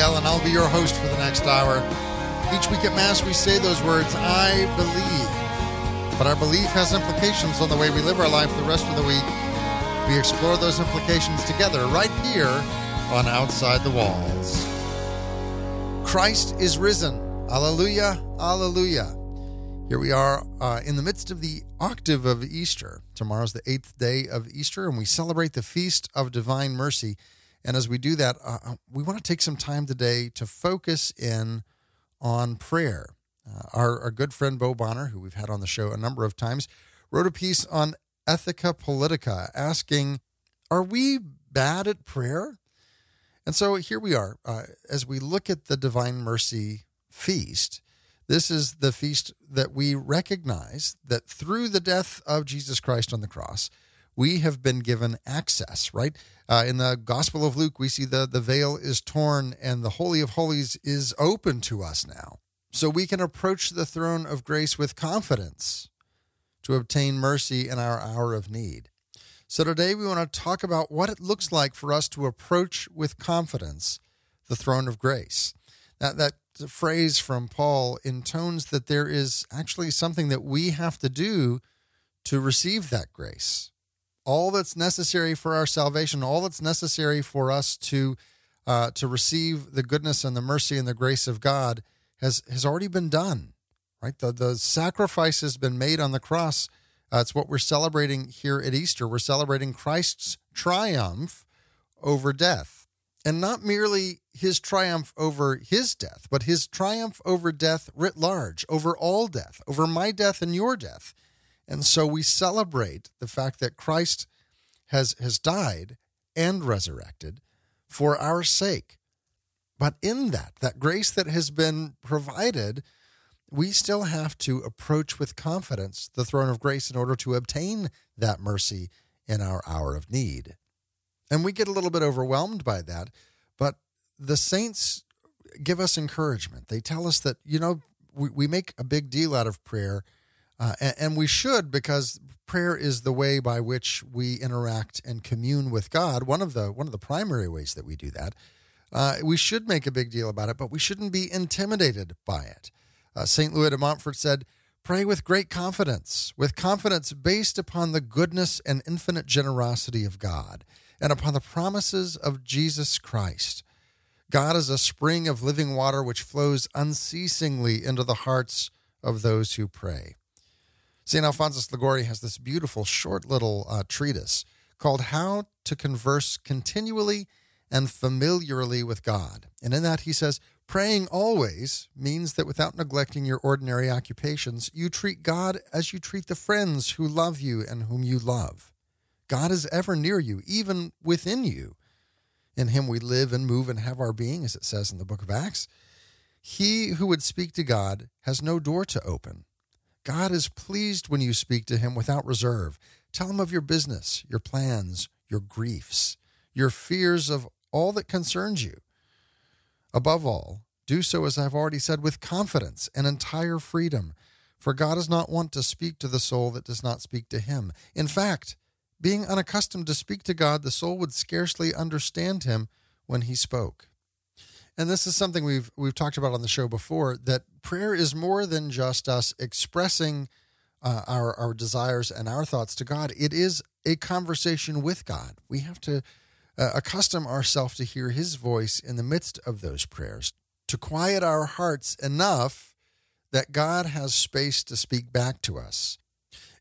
And 0.00 0.26
I'll 0.26 0.42
be 0.42 0.50
your 0.50 0.66
host 0.66 0.94
for 0.96 1.06
the 1.08 1.16
next 1.18 1.44
hour. 1.44 1.76
Each 2.54 2.70
week 2.70 2.86
at 2.86 2.96
Mass, 2.96 3.22
we 3.22 3.34
say 3.34 3.58
those 3.58 3.82
words, 3.82 4.14
I 4.16 4.64
believe. 4.76 6.18
But 6.18 6.26
our 6.26 6.36
belief 6.36 6.68
has 6.70 6.94
implications 6.94 7.60
on 7.60 7.68
the 7.68 7.76
way 7.76 7.90
we 7.90 8.00
live 8.00 8.18
our 8.18 8.28
life 8.28 8.48
the 8.56 8.62
rest 8.62 8.86
of 8.86 8.96
the 8.96 9.02
week. 9.02 9.22
We 10.08 10.18
explore 10.18 10.56
those 10.56 10.80
implications 10.80 11.44
together 11.44 11.84
right 11.88 12.10
here 12.24 12.48
on 13.12 13.26
Outside 13.28 13.84
the 13.84 13.90
Walls. 13.90 14.66
Christ 16.08 16.56
is 16.58 16.78
risen. 16.78 17.20
Alleluia, 17.50 18.24
alleluia. 18.40 19.04
Here 19.90 19.98
we 19.98 20.12
are 20.12 20.46
uh, 20.62 20.80
in 20.82 20.96
the 20.96 21.02
midst 21.02 21.30
of 21.30 21.42
the 21.42 21.62
octave 21.78 22.24
of 22.24 22.42
Easter. 22.42 23.02
Tomorrow's 23.14 23.52
the 23.52 23.62
eighth 23.66 23.98
day 23.98 24.26
of 24.26 24.48
Easter, 24.48 24.88
and 24.88 24.96
we 24.96 25.04
celebrate 25.04 25.52
the 25.52 25.62
Feast 25.62 26.08
of 26.14 26.32
Divine 26.32 26.72
Mercy. 26.72 27.16
And 27.64 27.76
as 27.76 27.88
we 27.88 27.98
do 27.98 28.16
that, 28.16 28.36
uh, 28.44 28.58
uh, 28.64 28.74
we 28.90 29.02
want 29.02 29.18
to 29.18 29.22
take 29.22 29.42
some 29.42 29.56
time 29.56 29.86
today 29.86 30.30
to 30.34 30.46
focus 30.46 31.12
in 31.18 31.62
on 32.20 32.56
prayer. 32.56 33.06
Uh, 33.46 33.62
our, 33.72 34.00
our 34.00 34.10
good 34.10 34.32
friend 34.32 34.58
Bo 34.58 34.74
Bonner, 34.74 35.06
who 35.06 35.20
we've 35.20 35.34
had 35.34 35.50
on 35.50 35.60
the 35.60 35.66
show 35.66 35.90
a 35.90 35.96
number 35.96 36.24
of 36.24 36.36
times, 36.36 36.68
wrote 37.10 37.26
a 37.26 37.32
piece 37.32 37.66
on 37.66 37.94
Ethika 38.28 38.74
Politika 38.74 39.50
asking, 39.54 40.20
Are 40.70 40.82
we 40.82 41.18
bad 41.50 41.86
at 41.86 42.04
prayer? 42.04 42.58
And 43.46 43.54
so 43.54 43.74
here 43.76 43.98
we 43.98 44.14
are. 44.14 44.36
Uh, 44.44 44.62
as 44.88 45.06
we 45.06 45.18
look 45.18 45.50
at 45.50 45.66
the 45.66 45.76
Divine 45.76 46.16
Mercy 46.16 46.84
feast, 47.10 47.82
this 48.28 48.50
is 48.50 48.74
the 48.74 48.92
feast 48.92 49.32
that 49.50 49.72
we 49.72 49.94
recognize 49.94 50.96
that 51.04 51.26
through 51.26 51.68
the 51.68 51.80
death 51.80 52.22
of 52.26 52.44
Jesus 52.44 52.78
Christ 52.78 53.12
on 53.12 53.22
the 53.22 53.26
cross, 53.26 53.70
we 54.14 54.38
have 54.40 54.62
been 54.62 54.80
given 54.80 55.16
access, 55.26 55.92
right? 55.92 56.16
Uh, 56.50 56.64
in 56.66 56.78
the 56.78 56.96
Gospel 56.96 57.46
of 57.46 57.56
Luke, 57.56 57.78
we 57.78 57.88
see 57.88 58.04
the, 58.04 58.26
the 58.26 58.40
veil 58.40 58.76
is 58.76 59.00
torn 59.00 59.54
and 59.62 59.84
the 59.84 59.90
Holy 59.90 60.20
of 60.20 60.30
Holies 60.30 60.76
is 60.82 61.14
open 61.16 61.60
to 61.60 61.80
us 61.80 62.04
now. 62.04 62.40
So 62.72 62.90
we 62.90 63.06
can 63.06 63.20
approach 63.20 63.70
the 63.70 63.86
throne 63.86 64.26
of 64.26 64.42
grace 64.42 64.76
with 64.76 64.96
confidence 64.96 65.88
to 66.64 66.74
obtain 66.74 67.14
mercy 67.14 67.68
in 67.68 67.78
our 67.78 68.00
hour 68.00 68.34
of 68.34 68.50
need. 68.50 68.88
So 69.46 69.62
today 69.62 69.94
we 69.94 70.04
want 70.04 70.32
to 70.32 70.40
talk 70.40 70.64
about 70.64 70.90
what 70.90 71.08
it 71.08 71.20
looks 71.20 71.52
like 71.52 71.72
for 71.72 71.92
us 71.92 72.08
to 72.10 72.26
approach 72.26 72.88
with 72.92 73.16
confidence 73.16 74.00
the 74.48 74.56
throne 74.56 74.88
of 74.88 74.98
grace. 74.98 75.54
That, 76.00 76.16
that 76.16 76.32
phrase 76.68 77.20
from 77.20 77.46
Paul 77.46 77.96
intones 78.04 78.70
that 78.70 78.88
there 78.88 79.06
is 79.06 79.46
actually 79.52 79.92
something 79.92 80.30
that 80.30 80.42
we 80.42 80.70
have 80.70 80.98
to 80.98 81.08
do 81.08 81.60
to 82.24 82.40
receive 82.40 82.90
that 82.90 83.12
grace 83.12 83.70
all 84.24 84.50
that's 84.50 84.76
necessary 84.76 85.34
for 85.34 85.54
our 85.54 85.66
salvation, 85.66 86.22
all 86.22 86.42
that's 86.42 86.62
necessary 86.62 87.22
for 87.22 87.50
us 87.50 87.76
to 87.76 88.16
uh, 88.66 88.90
to 88.92 89.06
receive 89.06 89.72
the 89.72 89.82
goodness 89.82 90.24
and 90.24 90.36
the 90.36 90.42
mercy 90.42 90.76
and 90.76 90.86
the 90.86 90.94
grace 90.94 91.26
of 91.26 91.40
God 91.40 91.82
has 92.20 92.42
has 92.50 92.64
already 92.64 92.88
been 92.88 93.08
done. 93.08 93.54
Right, 94.02 94.18
the 94.18 94.32
the 94.32 94.56
sacrifice 94.56 95.40
has 95.40 95.56
been 95.56 95.78
made 95.78 96.00
on 96.00 96.12
the 96.12 96.20
cross. 96.20 96.68
Uh, 97.12 97.18
it's 97.18 97.34
what 97.34 97.48
we're 97.48 97.58
celebrating 97.58 98.28
here 98.28 98.62
at 98.64 98.74
Easter. 98.74 99.06
We're 99.08 99.18
celebrating 99.18 99.72
Christ's 99.72 100.38
triumph 100.54 101.44
over 102.02 102.32
death, 102.32 102.86
and 103.24 103.40
not 103.40 103.64
merely 103.64 104.20
his 104.32 104.60
triumph 104.60 105.12
over 105.16 105.56
his 105.56 105.94
death, 105.94 106.28
but 106.30 106.44
his 106.44 106.66
triumph 106.66 107.20
over 107.24 107.52
death 107.52 107.90
writ 107.94 108.16
large, 108.16 108.64
over 108.68 108.96
all 108.96 109.26
death, 109.26 109.60
over 109.66 109.86
my 109.86 110.12
death 110.12 110.40
and 110.40 110.54
your 110.54 110.76
death. 110.76 111.12
And 111.70 111.84
so 111.86 112.04
we 112.04 112.22
celebrate 112.22 113.10
the 113.20 113.28
fact 113.28 113.60
that 113.60 113.76
Christ 113.76 114.26
has, 114.86 115.14
has 115.20 115.38
died 115.38 115.96
and 116.34 116.64
resurrected 116.64 117.40
for 117.88 118.18
our 118.18 118.42
sake. 118.42 118.98
But 119.78 119.94
in 120.02 120.32
that, 120.32 120.54
that 120.60 120.80
grace 120.80 121.12
that 121.12 121.28
has 121.28 121.50
been 121.50 121.94
provided, 122.02 122.82
we 123.50 123.70
still 123.70 124.02
have 124.02 124.36
to 124.38 124.58
approach 124.58 125.20
with 125.20 125.36
confidence 125.36 126.10
the 126.12 126.24
throne 126.24 126.50
of 126.50 126.60
grace 126.60 126.90
in 126.90 126.96
order 126.96 127.14
to 127.16 127.34
obtain 127.34 127.88
that 128.18 128.40
mercy 128.40 128.90
in 129.28 129.40
our 129.40 129.62
hour 129.66 129.94
of 129.94 130.10
need. 130.10 130.56
And 131.30 131.44
we 131.44 131.52
get 131.52 131.68
a 131.68 131.72
little 131.72 131.90
bit 131.90 132.02
overwhelmed 132.02 132.64
by 132.64 132.82
that, 132.82 133.10
but 133.56 133.76
the 134.18 134.36
saints 134.36 135.04
give 135.62 135.78
us 135.78 135.96
encouragement. 135.96 136.66
They 136.66 136.80
tell 136.80 137.06
us 137.06 137.20
that, 137.20 137.36
you 137.44 137.60
know, 137.60 137.80
we, 138.12 138.28
we 138.28 138.46
make 138.48 138.74
a 138.76 138.84
big 138.84 139.08
deal 139.08 139.36
out 139.36 139.46
of 139.46 139.62
prayer 139.62 140.02
uh, 140.60 140.74
and, 140.78 140.94
and, 141.00 141.16
we 141.16 141.26
should 141.26 141.70
because 141.70 142.20
prayer 142.46 142.76
is 142.76 143.00
the 143.00 143.14
way 143.14 143.40
by 143.40 143.60
which 143.60 144.04
we 144.04 144.34
interact 144.34 145.00
and 145.06 145.24
commune 145.24 145.70
with 145.70 145.88
God. 145.88 146.24
One 146.24 146.42
of 146.42 146.52
the 146.52 146.70
one 146.70 146.86
of 146.86 146.92
the 146.92 146.98
primary 146.98 147.48
ways 147.48 147.72
that 147.74 147.86
we 147.86 147.96
do 147.96 148.10
that. 148.10 148.34
Uh, 148.92 149.16
we 149.24 149.38
should 149.38 149.66
make 149.68 149.86
a 149.86 149.92
big 149.92 150.10
deal 150.10 150.28
about 150.28 150.50
it, 150.50 150.58
but 150.58 150.70
we 150.70 150.78
shouldn't 150.78 151.12
be 151.12 151.32
intimidated 151.32 152.14
by 152.26 152.42
it. 152.42 152.70
Uh, 153.16 153.24
Saint 153.24 153.54
Louis 153.54 153.70
de 153.70 153.78
Montfort 153.78 154.16
said, 154.16 154.44
"Pray 154.82 155.04
with 155.04 155.24
great 155.24 155.48
confidence, 155.48 156.34
with 156.36 156.56
confidence 156.56 157.14
based 157.14 157.56
upon 157.58 157.92
the 157.92 158.02
goodness 158.02 158.60
and 158.66 158.82
infinite 158.86 159.24
generosity 159.24 160.04
of 160.04 160.18
God, 160.18 160.66
and 161.00 161.10
upon 161.10 161.32
the 161.32 161.40
promises 161.40 162.16
of 162.16 162.44
Jesus 162.44 162.98
Christ." 162.98 163.64
God 164.30 164.56
is 164.56 164.68
a 164.68 164.76
spring 164.76 165.26
of 165.26 165.42
living 165.42 165.74
water 165.74 166.02
which 166.02 166.22
flows 166.22 166.68
unceasingly 166.74 167.82
into 167.82 168.04
the 168.04 168.14
hearts 168.26 168.70
of 169.02 169.22
those 169.22 169.54
who 169.54 169.66
pray. 169.66 170.16
St. 171.10 171.24
Alphonsus 171.24 171.72
Liguori 171.72 172.04
has 172.04 172.20
this 172.20 172.38
beautiful 172.38 172.84
short 172.84 173.24
little 173.24 173.66
uh, 173.68 173.82
treatise 173.88 174.44
called 174.78 175.00
How 175.00 175.46
to 175.64 175.74
Converse 175.74 176.36
Continually 176.36 177.26
and 177.68 177.90
Familiarly 177.90 178.84
with 178.84 179.02
God. 179.02 179.48
And 179.60 179.74
in 179.74 179.82
that, 179.82 180.02
he 180.02 180.12
says, 180.12 180.38
Praying 180.68 181.08
always 181.08 181.88
means 181.96 182.34
that 182.34 182.46
without 182.46 182.78
neglecting 182.78 183.24
your 183.24 183.40
ordinary 183.42 183.90
occupations, 183.90 184.70
you 184.72 184.88
treat 184.88 185.24
God 185.24 185.58
as 185.72 185.92
you 185.92 185.98
treat 185.98 186.26
the 186.26 186.36
friends 186.36 186.90
who 186.92 187.08
love 187.08 187.40
you 187.40 187.64
and 187.68 187.82
whom 187.82 188.04
you 188.04 188.20
love. 188.20 188.70
God 189.26 189.50
is 189.50 189.66
ever 189.72 189.96
near 189.96 190.20
you, 190.20 190.42
even 190.46 190.92
within 191.02 191.42
you. 191.42 191.74
In 192.56 192.68
him 192.68 192.86
we 192.86 193.00
live 193.00 193.32
and 193.32 193.48
move 193.48 193.68
and 193.68 193.80
have 193.80 193.98
our 193.98 194.12
being, 194.12 194.44
as 194.44 194.54
it 194.54 194.64
says 194.64 194.92
in 194.92 194.98
the 194.98 195.04
book 195.04 195.22
of 195.22 195.30
Acts. 195.30 195.66
He 196.40 196.90
who 196.90 197.08
would 197.08 197.24
speak 197.24 197.50
to 197.54 197.64
God 197.64 198.08
has 198.20 198.40
no 198.40 198.60
door 198.60 198.84
to 198.84 199.02
open. 199.02 199.44
God 200.10 200.32
is 200.32 200.48
pleased 200.48 201.08
when 201.08 201.20
you 201.20 201.32
speak 201.32 201.66
to 201.66 201.76
him 201.76 201.94
without 201.94 202.26
reserve. 202.26 202.80
Tell 203.12 203.30
him 203.30 203.38
of 203.38 203.52
your 203.52 203.60
business, 203.60 204.24
your 204.28 204.40
plans, 204.40 205.08
your 205.28 205.38
griefs, 205.38 206.16
your 206.52 206.68
fears 206.68 207.30
of 207.30 207.46
all 207.70 207.92
that 207.92 208.08
concerns 208.08 208.64
you. 208.64 208.74
Above 209.94 210.26
all, 210.26 210.62
do 210.84 211.00
so, 211.02 211.26
as 211.26 211.38
I've 211.38 211.54
already 211.54 211.78
said, 211.78 212.02
with 212.02 212.18
confidence 212.18 212.90
and 212.92 213.06
entire 213.06 213.60
freedom, 213.60 214.14
for 214.58 214.74
God 214.74 214.96
does 214.96 215.08
not 215.08 215.30
want 215.30 215.52
to 215.52 215.62
speak 215.62 216.00
to 216.00 216.08
the 216.08 216.18
soul 216.18 216.50
that 216.50 216.64
does 216.64 216.82
not 216.82 217.00
speak 217.00 217.28
to 217.28 217.38
him. 217.38 217.72
In 217.94 218.08
fact, 218.08 218.56
being 219.00 219.24
unaccustomed 219.24 219.86
to 219.86 219.94
speak 219.94 220.24
to 220.24 220.34
God, 220.34 220.64
the 220.64 220.72
soul 220.72 220.98
would 220.98 221.14
scarcely 221.14 221.72
understand 221.72 222.42
him 222.42 222.68
when 223.06 223.22
he 223.22 223.36
spoke 223.36 223.86
and 224.80 224.88
this 224.88 225.06
is 225.06 225.14
something 225.14 225.44
we've 225.44 225.70
we've 225.76 225.94
talked 225.94 226.16
about 226.16 226.32
on 226.32 226.40
the 226.40 226.48
show 226.48 226.66
before 226.66 227.18
that 227.24 227.42
prayer 227.60 227.94
is 227.94 228.14
more 228.14 228.46
than 228.46 228.70
just 228.70 229.10
us 229.10 229.34
expressing 229.38 230.26
uh, 230.82 231.02
our 231.06 231.38
our 231.38 231.52
desires 231.52 232.10
and 232.10 232.26
our 232.26 232.46
thoughts 232.46 232.74
to 232.76 232.84
God. 232.84 233.12
It 233.14 233.34
is 233.34 233.62
a 233.84 233.96
conversation 233.96 234.80
with 234.80 235.04
God. 235.04 235.34
We 235.50 235.60
have 235.60 235.82
to 235.82 236.02
uh, 236.56 236.70
accustom 236.74 237.26
ourselves 237.26 237.76
to 237.76 237.84
hear 237.84 238.08
His 238.08 238.36
voice 238.36 238.80
in 238.80 238.96
the 238.96 239.02
midst 239.02 239.38
of 239.44 239.60
those 239.60 239.84
prayers, 239.84 240.32
to 240.68 240.78
quiet 240.78 241.22
our 241.22 241.44
hearts 241.44 241.94
enough 241.96 242.74
that 243.32 243.52
God 243.52 243.84
has 243.84 244.14
space 244.14 244.64
to 244.64 244.76
speak 244.78 245.12
back 245.12 245.42
to 245.42 245.58
us. 245.58 245.98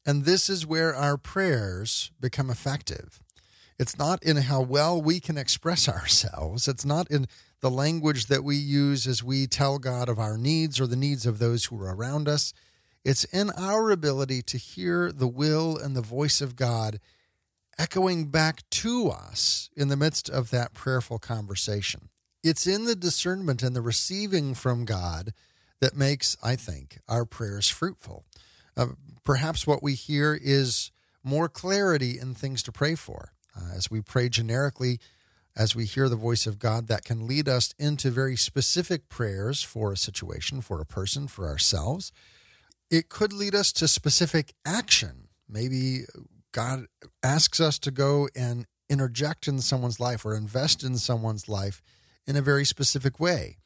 And 0.06 0.26
this 0.26 0.50
is 0.50 0.68
where 0.68 0.94
our 0.94 1.18
prayers 1.18 2.12
become 2.20 2.50
effective. 2.50 3.24
It's 3.80 3.98
not 3.98 4.22
in 4.24 4.36
how 4.36 4.62
well 4.62 5.02
we 5.02 5.22
can 5.22 5.38
express 5.38 5.88
ourselves. 5.88 6.68
It's 6.68 6.86
not 6.86 7.10
in 7.10 7.28
the 7.62 7.72
language 7.72 8.26
that 8.26 8.44
we 8.44 8.58
use 8.58 9.08
as 9.08 9.24
we 9.24 9.48
tell 9.48 9.80
God 9.80 10.10
of 10.10 10.20
our 10.20 10.38
needs 10.38 10.80
or 10.80 10.88
the 10.88 10.98
needs 10.98 11.26
of 11.26 11.40
those 11.40 11.66
who 11.66 11.82
are 11.82 11.96
around 11.96 12.28
us. 12.28 12.54
It's 13.06 13.24
in 13.26 13.50
our 13.52 13.90
ability 13.90 14.42
to 14.44 14.58
hear 14.58 15.12
the 15.12 15.28
will 15.28 15.78
and 15.78 15.96
the 15.96 16.02
voice 16.02 16.42
of 16.42 16.58
God 16.58 17.00
echoing 17.78 18.26
back 18.26 18.70
to 18.70 19.10
us 19.10 19.70
in 19.76 19.88
the 19.88 19.96
midst 19.96 20.30
of 20.30 20.50
that 20.52 20.74
prayerful 20.74 21.18
conversation. 21.18 22.10
It's 22.44 22.68
in 22.68 22.84
the 22.84 22.96
discernment 22.96 23.64
and 23.64 23.74
the 23.74 23.82
receiving 23.82 24.54
from 24.54 24.84
God 24.84 25.34
that 25.80 25.96
makes, 25.96 26.36
I 26.44 26.58
think, 26.58 27.00
our 27.08 27.26
prayers 27.26 27.70
fruitful. 27.70 28.26
Uh, 28.76 28.88
perhaps 29.24 29.66
what 29.66 29.82
we 29.82 29.94
hear 29.94 30.38
is 30.42 30.92
more 31.24 31.48
clarity 31.48 32.20
in 32.20 32.34
things 32.34 32.62
to 32.64 32.72
pray 32.74 32.96
for. 32.96 33.32
Uh, 33.60 33.76
as 33.76 33.92
we 33.92 34.02
pray 34.02 34.30
generically, 34.30 35.00
as 35.56 35.76
we 35.76 35.86
hear 35.86 36.08
the 36.08 36.16
voice 36.16 36.46
of 36.46 36.60
God, 36.60 36.88
that 36.88 37.04
can 37.04 37.28
lead 37.28 37.50
us 37.50 37.74
into 37.78 38.12
very 38.12 38.36
specific 38.36 39.10
prayers 39.10 39.62
for 39.62 39.92
a 39.92 39.98
situation, 39.98 40.62
for 40.62 40.80
a 40.80 40.86
person, 40.86 41.28
for 41.28 41.48
ourselves. 41.48 42.12
It 42.90 43.10
could 43.10 43.34
lead 43.34 43.56
us 43.56 43.72
to 43.74 43.88
specific 43.88 44.54
action. 44.66 45.28
Maybe 45.48 46.02
God 46.52 46.86
asks 47.24 47.60
us 47.60 47.78
to 47.80 47.92
go 47.92 48.30
and 48.36 48.66
interject 48.90 49.48
in 49.48 49.60
someone's 49.60 50.00
life 50.00 50.26
or 50.26 50.36
invest 50.36 50.84
in 50.84 50.98
someone's 50.98 51.50
life 51.50 51.82
in 52.26 52.36
a 52.36 52.42
very 52.42 52.66
specific 52.66 53.20
way 53.20 53.58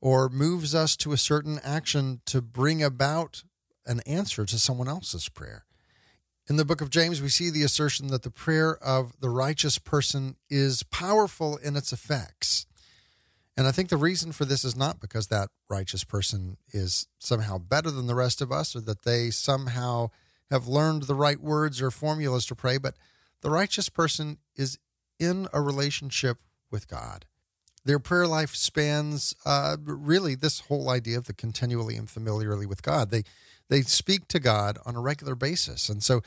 or 0.00 0.28
moves 0.28 0.74
us 0.74 0.96
to 0.96 1.12
a 1.12 1.18
certain 1.18 1.60
action 1.62 2.20
to 2.26 2.40
bring 2.40 2.82
about 2.82 3.42
an 3.86 4.00
answer 4.06 4.46
to 4.46 4.58
someone 4.58 4.88
else's 4.88 5.28
prayer. 5.28 5.64
In 6.50 6.56
the 6.56 6.64
book 6.64 6.80
of 6.80 6.90
James, 6.90 7.22
we 7.22 7.28
see 7.28 7.48
the 7.48 7.62
assertion 7.62 8.08
that 8.08 8.24
the 8.24 8.30
prayer 8.30 8.76
of 8.78 9.20
the 9.20 9.30
righteous 9.30 9.78
person 9.78 10.34
is 10.50 10.82
powerful 10.82 11.56
in 11.58 11.76
its 11.76 11.92
effects. 11.92 12.66
And 13.56 13.68
I 13.68 13.70
think 13.70 13.88
the 13.88 13.96
reason 13.96 14.32
for 14.32 14.44
this 14.44 14.64
is 14.64 14.74
not 14.74 14.98
because 14.98 15.28
that 15.28 15.50
righteous 15.68 16.02
person 16.02 16.56
is 16.72 17.06
somehow 17.20 17.58
better 17.58 17.92
than 17.92 18.08
the 18.08 18.16
rest 18.16 18.42
of 18.42 18.50
us 18.50 18.74
or 18.74 18.80
that 18.80 19.04
they 19.04 19.30
somehow 19.30 20.08
have 20.50 20.66
learned 20.66 21.04
the 21.04 21.14
right 21.14 21.38
words 21.38 21.80
or 21.80 21.92
formulas 21.92 22.46
to 22.46 22.56
pray, 22.56 22.78
but 22.78 22.96
the 23.42 23.50
righteous 23.50 23.88
person 23.88 24.38
is 24.56 24.76
in 25.20 25.46
a 25.52 25.62
relationship 25.62 26.38
with 26.68 26.88
God. 26.88 27.26
Their 27.84 27.98
prayer 27.98 28.26
life 28.26 28.54
spans 28.54 29.34
uh, 29.44 29.76
really 29.82 30.34
this 30.34 30.60
whole 30.60 30.90
idea 30.90 31.16
of 31.16 31.26
the 31.26 31.32
continually 31.32 31.96
and 31.96 32.08
familiarly 32.08 32.66
with 32.66 32.82
God. 32.82 33.10
They 33.10 33.24
they 33.68 33.82
speak 33.82 34.26
to 34.28 34.40
God 34.40 34.78
on 34.84 34.96
a 34.96 35.00
regular 35.00 35.34
basis, 35.34 35.88
and 35.88 36.02
so 36.02 36.20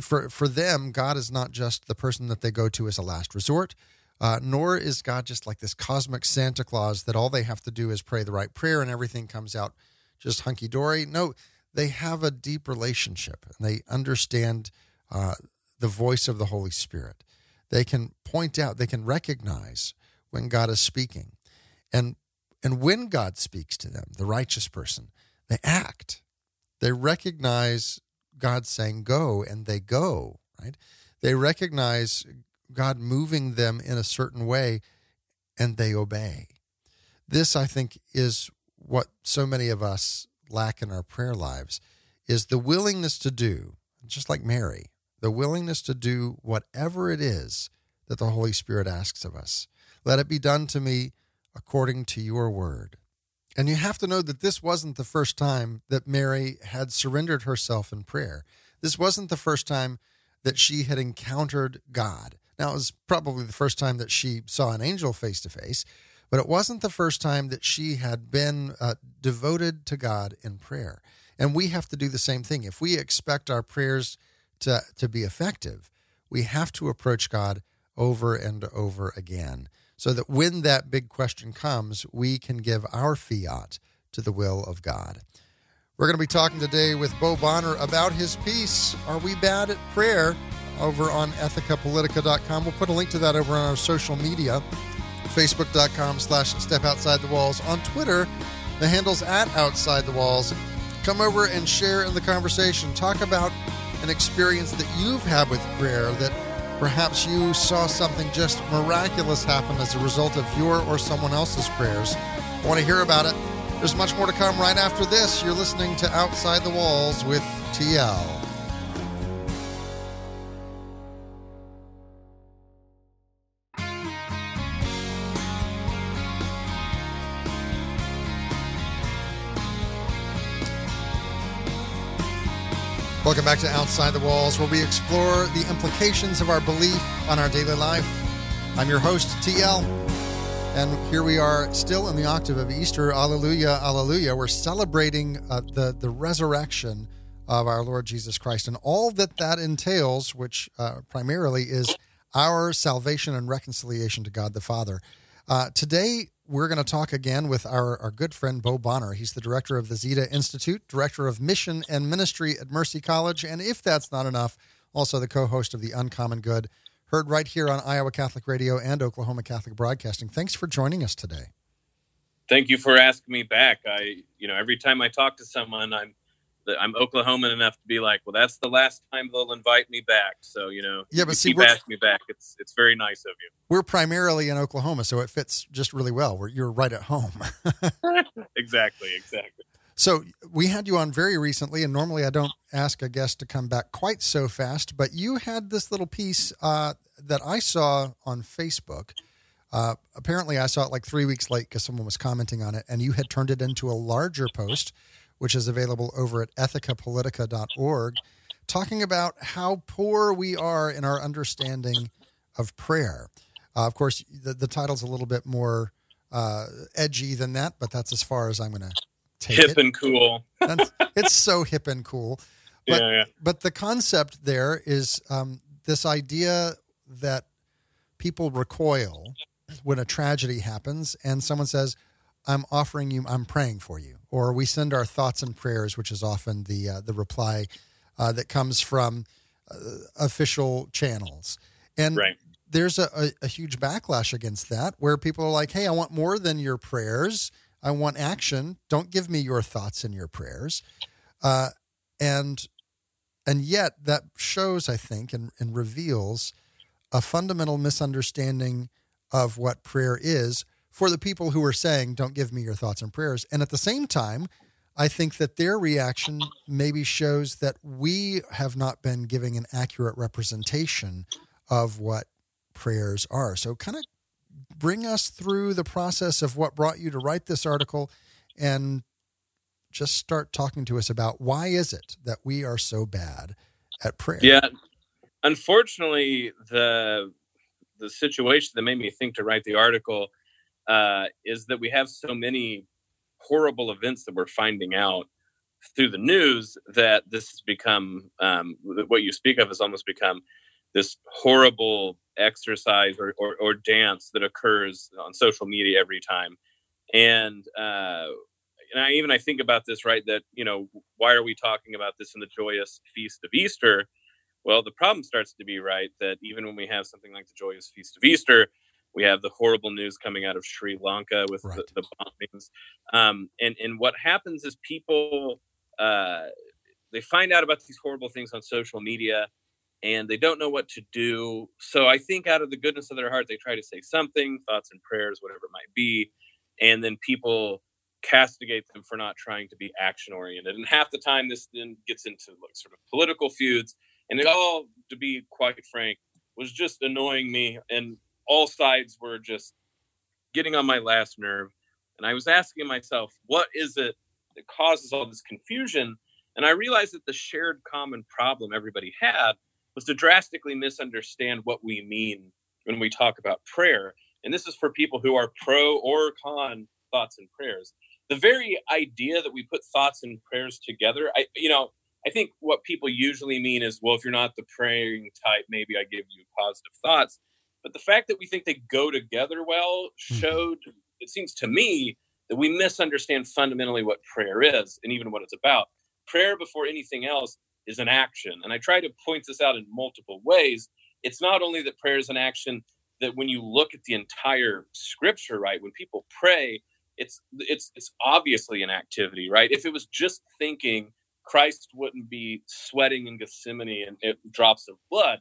for 0.00 0.28
for 0.28 0.48
them, 0.48 0.92
God 0.92 1.16
is 1.16 1.30
not 1.30 1.50
just 1.50 1.86
the 1.86 1.94
person 1.94 2.28
that 2.28 2.40
they 2.40 2.50
go 2.50 2.68
to 2.70 2.88
as 2.88 2.98
a 2.98 3.02
last 3.02 3.34
resort. 3.34 3.74
Uh, 4.20 4.38
nor 4.40 4.78
is 4.78 5.02
God 5.02 5.26
just 5.26 5.48
like 5.48 5.58
this 5.58 5.74
cosmic 5.74 6.24
Santa 6.24 6.62
Claus 6.62 7.02
that 7.04 7.16
all 7.16 7.28
they 7.28 7.42
have 7.42 7.60
to 7.62 7.72
do 7.72 7.90
is 7.90 8.02
pray 8.02 8.22
the 8.22 8.30
right 8.30 8.54
prayer 8.54 8.80
and 8.80 8.88
everything 8.88 9.26
comes 9.26 9.56
out 9.56 9.74
just 10.20 10.42
hunky 10.42 10.68
dory. 10.68 11.04
No, 11.04 11.34
they 11.74 11.88
have 11.88 12.22
a 12.22 12.30
deep 12.30 12.68
relationship 12.68 13.44
and 13.46 13.66
they 13.66 13.80
understand 13.88 14.70
uh, 15.10 15.34
the 15.80 15.88
voice 15.88 16.28
of 16.28 16.38
the 16.38 16.46
Holy 16.46 16.70
Spirit. 16.70 17.24
They 17.70 17.82
can 17.84 18.12
point 18.24 18.58
out, 18.58 18.76
they 18.76 18.86
can 18.86 19.04
recognize 19.04 19.94
when 20.32 20.48
God 20.48 20.68
is 20.68 20.80
speaking. 20.80 21.32
And 21.92 22.16
and 22.64 22.80
when 22.80 23.08
God 23.08 23.38
speaks 23.38 23.76
to 23.78 23.88
them, 23.88 24.12
the 24.16 24.26
righteous 24.26 24.68
person, 24.68 25.08
they 25.48 25.58
act. 25.64 26.22
They 26.80 26.92
recognize 26.92 28.00
God 28.38 28.66
saying 28.66 29.02
go 29.04 29.42
and 29.42 29.66
they 29.66 29.80
go, 29.80 30.38
right? 30.60 30.76
They 31.22 31.34
recognize 31.34 32.24
God 32.72 32.98
moving 32.98 33.54
them 33.54 33.80
in 33.84 33.98
a 33.98 34.04
certain 34.04 34.46
way 34.46 34.80
and 35.58 35.76
they 35.76 35.94
obey. 35.94 36.48
This 37.28 37.56
I 37.56 37.66
think 37.66 38.00
is 38.12 38.50
what 38.76 39.08
so 39.22 39.46
many 39.46 39.68
of 39.68 39.82
us 39.82 40.26
lack 40.50 40.82
in 40.82 40.90
our 40.90 41.02
prayer 41.02 41.34
lives 41.34 41.80
is 42.28 42.46
the 42.46 42.58
willingness 42.58 43.18
to 43.18 43.30
do, 43.30 43.76
just 44.06 44.28
like 44.28 44.44
Mary, 44.44 44.86
the 45.20 45.30
willingness 45.30 45.82
to 45.82 45.94
do 45.94 46.38
whatever 46.42 47.10
it 47.10 47.20
is 47.20 47.70
that 48.08 48.18
the 48.18 48.30
Holy 48.30 48.52
Spirit 48.52 48.86
asks 48.86 49.24
of 49.24 49.34
us. 49.34 49.66
Let 50.04 50.18
it 50.18 50.28
be 50.28 50.38
done 50.38 50.66
to 50.68 50.80
me 50.80 51.12
according 51.54 52.06
to 52.06 52.20
your 52.20 52.50
word. 52.50 52.96
And 53.56 53.68
you 53.68 53.74
have 53.74 53.98
to 53.98 54.06
know 54.06 54.22
that 54.22 54.40
this 54.40 54.62
wasn't 54.62 54.96
the 54.96 55.04
first 55.04 55.36
time 55.36 55.82
that 55.88 56.06
Mary 56.06 56.56
had 56.64 56.92
surrendered 56.92 57.42
herself 57.42 57.92
in 57.92 58.02
prayer. 58.02 58.44
This 58.80 58.98
wasn't 58.98 59.28
the 59.28 59.36
first 59.36 59.66
time 59.66 59.98
that 60.42 60.58
she 60.58 60.84
had 60.84 60.98
encountered 60.98 61.80
God. 61.92 62.36
Now, 62.58 62.70
it 62.70 62.74
was 62.74 62.92
probably 63.06 63.44
the 63.44 63.52
first 63.52 63.78
time 63.78 63.98
that 63.98 64.10
she 64.10 64.42
saw 64.46 64.72
an 64.72 64.80
angel 64.80 65.12
face 65.12 65.40
to 65.42 65.50
face, 65.50 65.84
but 66.30 66.40
it 66.40 66.48
wasn't 66.48 66.80
the 66.80 66.90
first 66.90 67.20
time 67.20 67.48
that 67.48 67.64
she 67.64 67.96
had 67.96 68.30
been 68.30 68.74
uh, 68.80 68.94
devoted 69.20 69.84
to 69.86 69.96
God 69.96 70.34
in 70.42 70.56
prayer. 70.56 71.02
And 71.38 71.54
we 71.54 71.68
have 71.68 71.88
to 71.88 71.96
do 71.96 72.08
the 72.08 72.18
same 72.18 72.42
thing. 72.42 72.64
If 72.64 72.80
we 72.80 72.98
expect 72.98 73.50
our 73.50 73.62
prayers 73.62 74.16
to, 74.60 74.80
to 74.96 75.08
be 75.08 75.22
effective, 75.22 75.90
we 76.30 76.42
have 76.42 76.72
to 76.72 76.88
approach 76.88 77.28
God 77.28 77.62
over 77.96 78.34
and 78.34 78.64
over 78.72 79.12
again 79.16 79.68
so 80.02 80.12
that 80.12 80.28
when 80.28 80.62
that 80.62 80.90
big 80.90 81.08
question 81.08 81.52
comes, 81.52 82.04
we 82.10 82.36
can 82.36 82.56
give 82.56 82.84
our 82.92 83.14
fiat 83.14 83.78
to 84.10 84.20
the 84.20 84.32
will 84.32 84.64
of 84.64 84.82
God. 84.82 85.20
We're 85.96 86.08
going 86.08 86.16
to 86.16 86.20
be 86.20 86.26
talking 86.26 86.58
today 86.58 86.96
with 86.96 87.14
Bo 87.20 87.36
Bonner 87.36 87.76
about 87.76 88.10
his 88.10 88.34
piece, 88.34 88.96
Are 89.06 89.18
We 89.18 89.36
Bad 89.36 89.70
at 89.70 89.78
Prayer? 89.94 90.34
over 90.80 91.04
on 91.04 91.30
ethikapolitika.com. 91.32 92.64
We'll 92.64 92.72
put 92.72 92.88
a 92.88 92.92
link 92.92 93.10
to 93.10 93.18
that 93.20 93.36
over 93.36 93.54
on 93.54 93.70
our 93.70 93.76
social 93.76 94.16
media, 94.16 94.60
facebook.com 95.36 96.18
slash 96.18 96.52
step 96.54 96.84
outside 96.84 97.20
the 97.20 97.32
walls. 97.32 97.60
On 97.66 97.78
Twitter, 97.84 98.26
the 98.80 98.88
handle's 98.88 99.22
at 99.22 99.46
outside 99.54 100.04
the 100.04 100.10
walls. 100.10 100.52
Come 101.04 101.20
over 101.20 101.46
and 101.46 101.68
share 101.68 102.02
in 102.02 102.14
the 102.14 102.20
conversation. 102.20 102.92
Talk 102.94 103.20
about 103.20 103.52
an 104.02 104.10
experience 104.10 104.72
that 104.72 104.88
you've 104.98 105.22
had 105.22 105.48
with 105.48 105.60
prayer 105.78 106.10
that 106.14 106.32
perhaps 106.82 107.24
you 107.24 107.54
saw 107.54 107.86
something 107.86 108.28
just 108.32 108.60
miraculous 108.72 109.44
happen 109.44 109.76
as 109.76 109.94
a 109.94 109.98
result 110.00 110.36
of 110.36 110.58
your 110.58 110.82
or 110.86 110.98
someone 110.98 111.32
else's 111.32 111.68
prayers. 111.76 112.16
I 112.16 112.66
want 112.66 112.80
to 112.80 112.84
hear 112.84 113.02
about 113.02 113.24
it. 113.24 113.36
There's 113.78 113.94
much 113.94 114.16
more 114.16 114.26
to 114.26 114.32
come 114.32 114.58
right 114.58 114.76
after 114.76 115.04
this. 115.04 115.44
You're 115.44 115.52
listening 115.52 115.94
to 115.98 116.10
Outside 116.10 116.64
the 116.64 116.70
Walls 116.70 117.24
with 117.24 117.40
TL. 117.72 118.41
Welcome 133.24 133.44
back 133.44 133.60
to 133.60 133.68
Outside 133.68 134.14
the 134.14 134.18
Walls, 134.18 134.58
where 134.58 134.68
we 134.68 134.82
explore 134.82 135.44
the 135.54 135.64
implications 135.70 136.40
of 136.40 136.50
our 136.50 136.60
belief 136.62 137.00
on 137.30 137.38
our 137.38 137.48
daily 137.48 137.76
life. 137.76 138.04
I'm 138.76 138.88
your 138.88 138.98
host, 138.98 139.28
TL, 139.46 139.84
and 140.74 141.08
here 141.08 141.22
we 141.22 141.38
are 141.38 141.72
still 141.72 142.08
in 142.08 142.16
the 142.16 142.24
octave 142.24 142.56
of 142.56 142.68
Easter. 142.72 143.12
Alleluia, 143.12 143.78
Alleluia. 143.80 144.34
We're 144.34 144.48
celebrating 144.48 145.38
uh, 145.48 145.60
the, 145.60 145.94
the 145.96 146.10
resurrection 146.10 147.06
of 147.46 147.68
our 147.68 147.84
Lord 147.84 148.06
Jesus 148.06 148.38
Christ 148.38 148.66
and 148.66 148.76
all 148.82 149.12
that 149.12 149.36
that 149.36 149.60
entails, 149.60 150.34
which 150.34 150.68
uh, 150.76 151.02
primarily 151.08 151.62
is 151.62 151.96
our 152.34 152.72
salvation 152.72 153.36
and 153.36 153.48
reconciliation 153.48 154.24
to 154.24 154.30
God 154.30 154.52
the 154.52 154.60
Father. 154.60 154.98
Uh, 155.46 155.70
today, 155.72 156.26
we're 156.46 156.68
going 156.68 156.78
to 156.78 156.84
talk 156.84 157.12
again 157.12 157.48
with 157.48 157.64
our, 157.64 158.00
our 158.00 158.10
good 158.10 158.34
friend 158.34 158.62
Bo 158.62 158.78
Bonner. 158.78 159.12
He's 159.12 159.32
the 159.32 159.40
director 159.40 159.76
of 159.76 159.88
the 159.88 159.96
Zeta 159.96 160.30
Institute, 160.32 160.82
director 160.88 161.26
of 161.26 161.40
mission 161.40 161.84
and 161.88 162.10
ministry 162.10 162.54
at 162.60 162.70
Mercy 162.70 163.00
College, 163.00 163.44
and 163.44 163.60
if 163.60 163.82
that's 163.82 164.10
not 164.10 164.26
enough, 164.26 164.56
also 164.92 165.18
the 165.18 165.28
co 165.28 165.46
host 165.46 165.74
of 165.74 165.80
The 165.80 165.92
Uncommon 165.92 166.40
Good, 166.40 166.68
heard 167.06 167.28
right 167.28 167.46
here 167.46 167.68
on 167.68 167.80
Iowa 167.84 168.10
Catholic 168.10 168.46
Radio 168.48 168.78
and 168.78 169.02
Oklahoma 169.02 169.42
Catholic 169.42 169.76
Broadcasting. 169.76 170.28
Thanks 170.28 170.54
for 170.54 170.66
joining 170.66 171.04
us 171.04 171.14
today. 171.14 171.52
Thank 172.48 172.68
you 172.68 172.76
for 172.76 172.96
asking 172.96 173.32
me 173.32 173.44
back. 173.44 173.80
I, 173.86 174.22
you 174.38 174.48
know, 174.48 174.54
every 174.54 174.76
time 174.76 175.00
I 175.00 175.08
talk 175.08 175.36
to 175.36 175.44
someone, 175.44 175.92
I'm 175.92 176.14
I'm 176.80 176.94
Oklahoman 176.94 177.52
enough 177.52 177.74
to 177.74 177.86
be 177.86 178.00
like, 178.00 178.20
well, 178.24 178.32
that's 178.32 178.58
the 178.58 178.68
last 178.68 179.02
time 179.12 179.28
they'll 179.32 179.52
invite 179.52 179.90
me 179.90 180.00
back. 180.06 180.36
So 180.40 180.68
you 180.68 180.82
know, 180.82 181.04
yeah, 181.10 181.24
but 181.24 181.36
see, 181.36 181.50
keep 181.50 181.60
asking 181.60 181.84
me 181.88 181.96
back. 181.96 182.20
It's 182.28 182.56
it's 182.58 182.72
very 182.74 182.96
nice 182.96 183.24
of 183.24 183.32
you. 183.42 183.50
We're 183.68 183.82
primarily 183.82 184.48
in 184.48 184.56
Oklahoma, 184.56 185.04
so 185.04 185.20
it 185.20 185.30
fits 185.30 185.66
just 185.70 185.92
really 185.92 186.12
well. 186.12 186.36
We're, 186.36 186.48
you're 186.48 186.72
right 186.72 186.92
at 186.92 187.02
home. 187.02 187.32
exactly, 188.56 189.14
exactly. 189.16 189.64
So 189.94 190.24
we 190.50 190.68
had 190.68 190.88
you 190.88 190.96
on 190.96 191.12
very 191.12 191.36
recently, 191.38 191.82
and 191.82 191.92
normally 191.92 192.24
I 192.24 192.30
don't 192.30 192.52
ask 192.72 193.02
a 193.02 193.08
guest 193.08 193.38
to 193.40 193.46
come 193.46 193.68
back 193.68 193.92
quite 193.92 194.22
so 194.22 194.48
fast, 194.48 194.96
but 194.96 195.12
you 195.12 195.36
had 195.36 195.70
this 195.70 195.90
little 195.90 196.06
piece 196.06 196.52
uh, 196.62 196.94
that 197.22 197.40
I 197.44 197.58
saw 197.58 198.12
on 198.24 198.42
Facebook. 198.42 199.10
Uh, 199.72 199.94
apparently, 200.14 200.58
I 200.58 200.66
saw 200.66 200.84
it 200.84 200.92
like 200.92 201.06
three 201.06 201.24
weeks 201.24 201.50
late 201.50 201.68
because 201.68 201.84
someone 201.84 202.04
was 202.04 202.16
commenting 202.16 202.62
on 202.62 202.74
it, 202.74 202.84
and 202.88 203.00
you 203.00 203.12
had 203.12 203.30
turned 203.30 203.50
it 203.50 203.62
into 203.62 203.88
a 203.88 203.92
larger 203.92 204.46
post 204.52 204.92
which 205.42 205.56
is 205.56 205.66
available 205.66 206.14
over 206.16 206.40
at 206.40 206.54
ethikapolitika.org, 206.54 208.14
talking 208.68 209.02
about 209.02 209.34
how 209.40 209.82
poor 209.88 210.32
we 210.32 210.54
are 210.54 210.88
in 210.88 211.04
our 211.04 211.20
understanding 211.20 212.10
of 212.56 212.76
prayer. 212.76 213.26
Uh, 213.74 213.88
of 213.88 213.92
course, 213.92 214.24
the, 214.30 214.54
the 214.54 214.68
title's 214.68 215.02
a 215.02 215.06
little 215.08 215.26
bit 215.26 215.44
more 215.44 215.90
uh, 216.30 216.66
edgy 216.94 217.34
than 217.34 217.54
that, 217.54 217.72
but 217.80 217.90
that's 217.90 218.12
as 218.12 218.22
far 218.22 218.50
as 218.50 218.60
I'm 218.60 218.70
going 218.70 218.88
to 218.88 218.92
take 219.40 219.56
hip 219.56 219.64
it. 219.64 219.68
Hip 219.70 219.78
and 219.78 219.92
cool. 219.92 220.44
it's 221.16 221.32
so 221.32 221.64
hip 221.64 221.88
and 221.88 222.04
cool. 222.04 222.38
But, 222.84 223.00
yeah, 223.00 223.10
yeah. 223.10 223.24
but 223.40 223.60
the 223.60 223.70
concept 223.70 224.44
there 224.44 224.82
is 224.84 225.20
um, 225.30 225.60
this 225.86 226.04
idea 226.04 226.72
that 227.20 227.44
people 228.18 228.50
recoil 228.50 229.34
when 229.84 230.00
a 230.00 230.04
tragedy 230.04 230.58
happens 230.58 231.14
and 231.22 231.44
someone 231.44 231.68
says, 231.68 231.94
I'm 232.44 232.64
offering 232.72 233.12
you, 233.12 233.24
I'm 233.28 233.44
praying 233.44 233.78
for 233.78 234.00
you. 234.00 234.18
Or 234.32 234.52
we 234.52 234.64
send 234.64 234.92
our 234.92 235.04
thoughts 235.04 235.42
and 235.42 235.54
prayers, 235.54 235.96
which 235.96 236.10
is 236.10 236.22
often 236.22 236.64
the, 236.64 236.88
uh, 236.88 237.00
the 237.02 237.12
reply 237.12 237.66
uh, 238.18 238.32
that 238.32 238.48
comes 238.48 238.80
from 238.80 239.24
uh, 239.70 239.76
official 240.18 240.88
channels. 240.90 241.58
And 241.96 242.16
right. 242.16 242.36
there's 242.68 242.98
a, 242.98 243.08
a, 243.14 243.30
a, 243.42 243.46
huge 243.46 243.78
backlash 243.78 244.32
against 244.32 244.70
that 244.70 244.94
where 244.98 245.16
people 245.18 245.44
are 245.44 245.50
like, 245.50 245.72
hey, 245.72 245.86
I 245.86 245.90
want 245.90 246.10
more 246.10 246.38
than 246.38 246.58
your 246.58 246.78
prayers. 246.78 247.52
I 247.82 247.90
want 247.90 248.18
action. 248.18 248.78
Don't 248.88 249.10
give 249.10 249.28
me 249.28 249.40
your 249.40 249.60
thoughts 249.60 250.02
and 250.02 250.14
your 250.14 250.28
prayers. 250.28 250.82
Uh, 251.42 251.68
and 252.18 252.66
and 253.46 253.60
yet 253.60 254.04
that 254.04 254.22
shows, 254.36 254.88
I 254.88 254.96
think, 254.96 255.32
and, 255.32 255.50
and 255.58 255.74
reveals 255.74 256.52
a 257.10 257.20
fundamental 257.20 257.76
misunderstanding 257.76 258.88
of 259.32 259.58
what 259.58 259.82
prayer 259.82 260.18
is 260.20 260.64
for 260.92 261.10
the 261.10 261.18
people 261.18 261.50
who 261.50 261.64
are 261.64 261.72
saying, 261.72 262.14
"Don't 262.14 262.34
give 262.34 262.52
me 262.52 262.62
your 262.62 262.74
thoughts 262.74 263.02
and 263.02 263.12
prayers," 263.12 263.44
and 263.50 263.62
at 263.62 263.70
the 263.70 263.78
same 263.78 264.06
time, 264.06 264.46
I 264.96 265.08
think 265.08 265.38
that 265.38 265.56
their 265.56 265.78
reaction 265.78 266.40
maybe 266.68 267.02
shows 267.02 267.56
that 267.56 267.76
we 267.82 268.42
have 268.52 268.76
not 268.76 269.02
been 269.02 269.22
giving 269.22 269.56
an 269.56 269.66
accurate 269.72 270.16
representation 270.16 271.26
of 271.70 271.98
what 271.98 272.26
prayers 272.74 273.26
are. 273.30 273.56
So, 273.56 273.74
kind 273.74 273.96
of 273.96 274.04
bring 274.76 275.06
us 275.06 275.30
through 275.30 275.74
the 275.74 275.84
process 275.84 276.42
of 276.42 276.56
what 276.56 276.74
brought 276.74 276.98
you 276.98 277.10
to 277.10 277.18
write 277.18 277.46
this 277.46 277.64
article 277.64 278.10
and 278.58 279.02
just 279.90 280.16
start 280.16 280.52
talking 280.52 280.84
to 280.86 280.98
us 280.98 281.08
about 281.08 281.40
why 281.40 281.68
is 281.68 281.92
it 281.92 282.16
that 282.24 282.38
we 282.44 282.64
are 282.64 282.78
so 282.78 283.06
bad 283.06 283.54
at 284.02 284.18
prayer? 284.18 284.40
Yeah. 284.42 284.68
Unfortunately, 285.42 286.52
the 286.70 287.32
the 287.98 288.10
situation 288.10 288.72
that 288.74 288.82
made 288.82 288.98
me 288.98 289.10
think 289.10 289.34
to 289.36 289.44
write 289.44 289.62
the 289.64 289.76
article 289.76 290.28
uh, 290.88 291.26
is 291.44 291.66
that 291.66 291.80
we 291.80 291.90
have 291.90 292.08
so 292.08 292.34
many 292.34 292.84
horrible 293.38 293.90
events 293.90 294.24
that 294.24 294.34
we're 294.34 294.46
finding 294.46 294.94
out 294.94 295.26
through 295.96 296.10
the 296.10 296.18
news 296.18 296.76
that 296.94 297.24
this 297.28 297.50
has 297.50 297.60
become 297.60 298.30
um, 298.40 298.76
what 299.08 299.22
you 299.22 299.32
speak 299.32 299.58
of 299.58 299.68
has 299.68 299.80
almost 299.80 300.06
become 300.06 300.40
this 300.94 301.16
horrible 301.26 302.18
exercise 302.38 303.16
or, 303.18 303.34
or, 303.38 303.56
or, 303.60 303.74
dance 303.74 304.30
that 304.32 304.42
occurs 304.42 305.10
on 305.20 305.34
social 305.34 305.66
media 305.66 305.98
every 305.98 306.20
time 306.20 306.56
and 307.12 307.64
uh, 307.78 308.26
and 308.92 309.02
I 309.02 309.12
even 309.12 309.30
I 309.30 309.38
think 309.38 309.60
about 309.60 309.84
this 309.86 310.04
right 310.04 310.22
that 310.26 310.42
you 310.52 310.64
know 310.64 310.88
why 311.16 311.32
are 311.32 311.42
we 311.42 311.54
talking 311.54 311.94
about 311.94 312.14
this 312.18 312.34
in 312.34 312.40
the 312.40 312.46
joyous 312.46 313.00
feast 313.14 313.40
of 313.44 313.50
Easter? 313.52 314.08
Well, 314.64 314.82
the 314.82 314.92
problem 314.92 315.24
starts 315.24 315.54
to 315.54 315.64
be 315.64 315.78
right 315.78 316.10
that 316.20 316.36
even 316.42 316.64
when 316.64 316.76
we 316.76 316.86
have 316.86 317.06
something 317.06 317.32
like 317.32 317.46
the 317.46 317.52
joyous 317.58 317.90
feast 317.94 318.16
of 318.16 318.24
Easter, 318.24 318.68
we 319.14 319.22
have 319.24 319.42
the 319.42 319.50
horrible 319.50 319.90
news 319.90 320.16
coming 320.16 320.44
out 320.44 320.56
of 320.56 320.64
Sri 320.64 320.98
Lanka 321.00 321.44
with 321.50 321.64
right. 321.64 321.76
the, 321.76 321.84
the, 321.94 322.02
bombings, 322.18 322.70
um, 323.12 323.48
and 323.60 323.76
and 323.82 323.98
what 323.98 324.14
happens 324.22 324.64
is 324.64 324.76
people 324.82 325.60
uh, 325.98 326.44
they 327.12 327.20
find 327.20 327.52
out 327.52 327.62
about 327.62 327.80
these 327.86 327.98
horrible 328.02 328.28
things 328.28 328.52
on 328.52 328.62
social 328.62 329.00
media, 329.00 329.46
and 330.02 330.28
they 330.28 330.36
don't 330.36 330.58
know 330.58 330.68
what 330.68 330.88
to 330.90 331.02
do. 331.12 331.68
So 331.78 332.08
I 332.08 332.18
think 332.18 332.46
out 332.46 332.62
of 332.62 332.70
the 332.70 332.76
goodness 332.76 333.10
of 333.10 333.16
their 333.16 333.30
heart, 333.30 333.46
they 333.48 333.56
try 333.56 333.76
to 333.76 333.82
say 333.82 334.00
something, 334.00 334.58
thoughts 334.68 334.90
and 334.90 335.02
prayers, 335.02 335.38
whatever 335.40 335.60
it 335.64 335.72
might 335.72 335.92
be, 335.94 336.30
and 336.80 337.04
then 337.04 337.16
people 337.20 337.82
castigate 338.22 338.84
them 338.94 339.02
for 339.02 339.16
not 339.16 339.36
trying 339.36 339.68
to 339.68 339.76
be 339.76 339.92
action 340.00 340.32
oriented. 340.32 340.74
And 340.74 340.86
half 340.86 341.10
the 341.10 341.18
time, 341.18 341.48
this 341.48 341.68
then 341.74 341.96
gets 342.06 342.24
into 342.24 342.52
like 342.62 342.74
sort 342.74 342.94
of 342.94 342.98
political 343.10 343.50
feuds, 343.50 343.96
and 344.30 344.40
it 344.40 344.46
all, 344.46 344.86
to 345.10 345.16
be 345.16 345.42
quite 345.50 345.84
frank, 345.90 346.18
was 346.56 346.72
just 346.72 347.02
annoying 347.02 347.50
me. 347.50 347.78
And 347.90 348.16
all 348.46 348.66
sides 348.66 349.18
were 349.20 349.38
just 349.38 349.74
getting 350.54 350.74
on 350.74 350.86
my 350.86 350.98
last 350.98 351.38
nerve. 351.38 351.70
And 352.18 352.26
I 352.26 352.34
was 352.34 352.46
asking 352.46 352.86
myself, 352.86 353.32
what 353.46 353.68
is 353.74 353.96
it 353.96 354.14
that 354.56 354.66
causes 354.66 355.12
all 355.12 355.26
this 355.26 355.40
confusion? 355.42 356.16
And 356.56 356.66
I 356.66 356.70
realized 356.70 357.14
that 357.14 357.24
the 357.26 357.32
shared 357.32 357.80
common 357.90 358.24
problem 358.28 358.72
everybody 358.74 359.12
had 359.20 359.52
was 359.94 360.04
to 360.04 360.14
drastically 360.14 360.74
misunderstand 360.74 361.60
what 361.64 361.82
we 361.82 362.04
mean 362.06 362.52
when 362.84 362.98
we 362.98 363.08
talk 363.08 363.38
about 363.38 363.64
prayer. 363.64 364.14
And 364.44 364.52
this 364.52 364.66
is 364.66 364.74
for 364.74 364.90
people 364.90 365.20
who 365.20 365.36
are 365.36 365.52
pro 365.62 365.98
or 365.98 366.32
con 366.42 366.86
thoughts 367.10 367.38
and 367.38 367.48
prayers 367.58 367.94
the 368.32 368.38
very 368.38 368.80
idea 368.90 369.42
that 369.42 369.52
we 369.52 369.62
put 369.64 369.84
thoughts 369.84 370.22
and 370.22 370.42
prayers 370.44 370.78
together, 370.78 371.30
I, 371.36 371.44
you 371.54 371.68
know, 371.68 371.88
I 372.26 372.30
think 372.30 372.50
what 372.60 372.82
people 372.82 373.08
usually 373.08 373.58
mean 373.58 373.82
is, 373.82 373.98
well, 374.00 374.14
if 374.14 374.24
you're 374.24 374.32
not 374.32 374.56
the 374.56 374.64
praying 374.74 375.28
type, 375.44 375.66
maybe 375.68 375.96
I 375.98 376.04
give 376.04 376.24
you 376.34 376.44
positive 376.58 376.92
thoughts. 377.04 377.40
But 377.82 377.92
the 377.92 377.98
fact 377.98 378.28
that 378.28 378.38
we 378.38 378.46
think 378.46 378.64
they 378.64 378.82
go 378.90 379.10
together 379.10 379.64
well 379.66 380.10
hmm. 380.28 380.34
showed, 380.36 380.78
it 381.20 381.30
seems 381.30 381.54
to 381.54 381.66
me, 381.66 382.16
that 382.48 382.56
we 382.56 382.68
misunderstand 382.68 383.48
fundamentally 383.48 384.02
what 384.02 384.22
prayer 384.22 384.62
is 384.62 384.98
and 385.02 385.12
even 385.12 385.30
what 385.30 385.42
it's 385.42 385.54
about. 385.54 385.86
Prayer, 386.26 386.56
before 386.56 386.86
anything 386.86 387.24
else, 387.24 387.56
is 387.86 387.98
an 387.98 388.08
action. 388.08 388.52
And 388.62 388.72
I 388.72 388.78
try 388.78 389.00
to 389.00 389.10
point 389.26 389.44
this 389.46 389.60
out 389.60 389.76
in 389.76 389.86
multiple 389.90 390.40
ways. 390.44 390.88
It's 391.22 391.40
not 391.40 391.62
only 391.62 391.82
that 391.82 391.98
prayer 391.98 392.18
is 392.18 392.28
an 392.28 392.36
action, 392.36 392.82
that 393.20 393.36
when 393.36 393.48
you 393.48 393.62
look 393.62 393.94
at 393.94 394.02
the 394.04 394.14
entire 394.14 394.86
scripture, 394.92 395.58
right, 395.58 395.82
when 395.82 395.92
people 395.92 396.26
pray, 396.40 396.82
it's 397.16 397.40
it's 397.58 397.90
it's 397.94 398.12
obviously 398.24 398.82
an 398.82 398.90
activity, 398.90 399.48
right? 399.50 399.70
If 399.70 399.86
it 399.86 399.92
was 399.92 400.06
just 400.06 400.42
thinking, 400.58 401.12
Christ 401.44 401.88
wouldn't 401.94 402.28
be 402.28 402.62
sweating 402.66 403.26
in 403.26 403.38
Gethsemane 403.38 404.04
and 404.08 404.16
it, 404.20 404.38
drops 404.50 404.88
of 404.88 404.96
blood. 405.10 405.38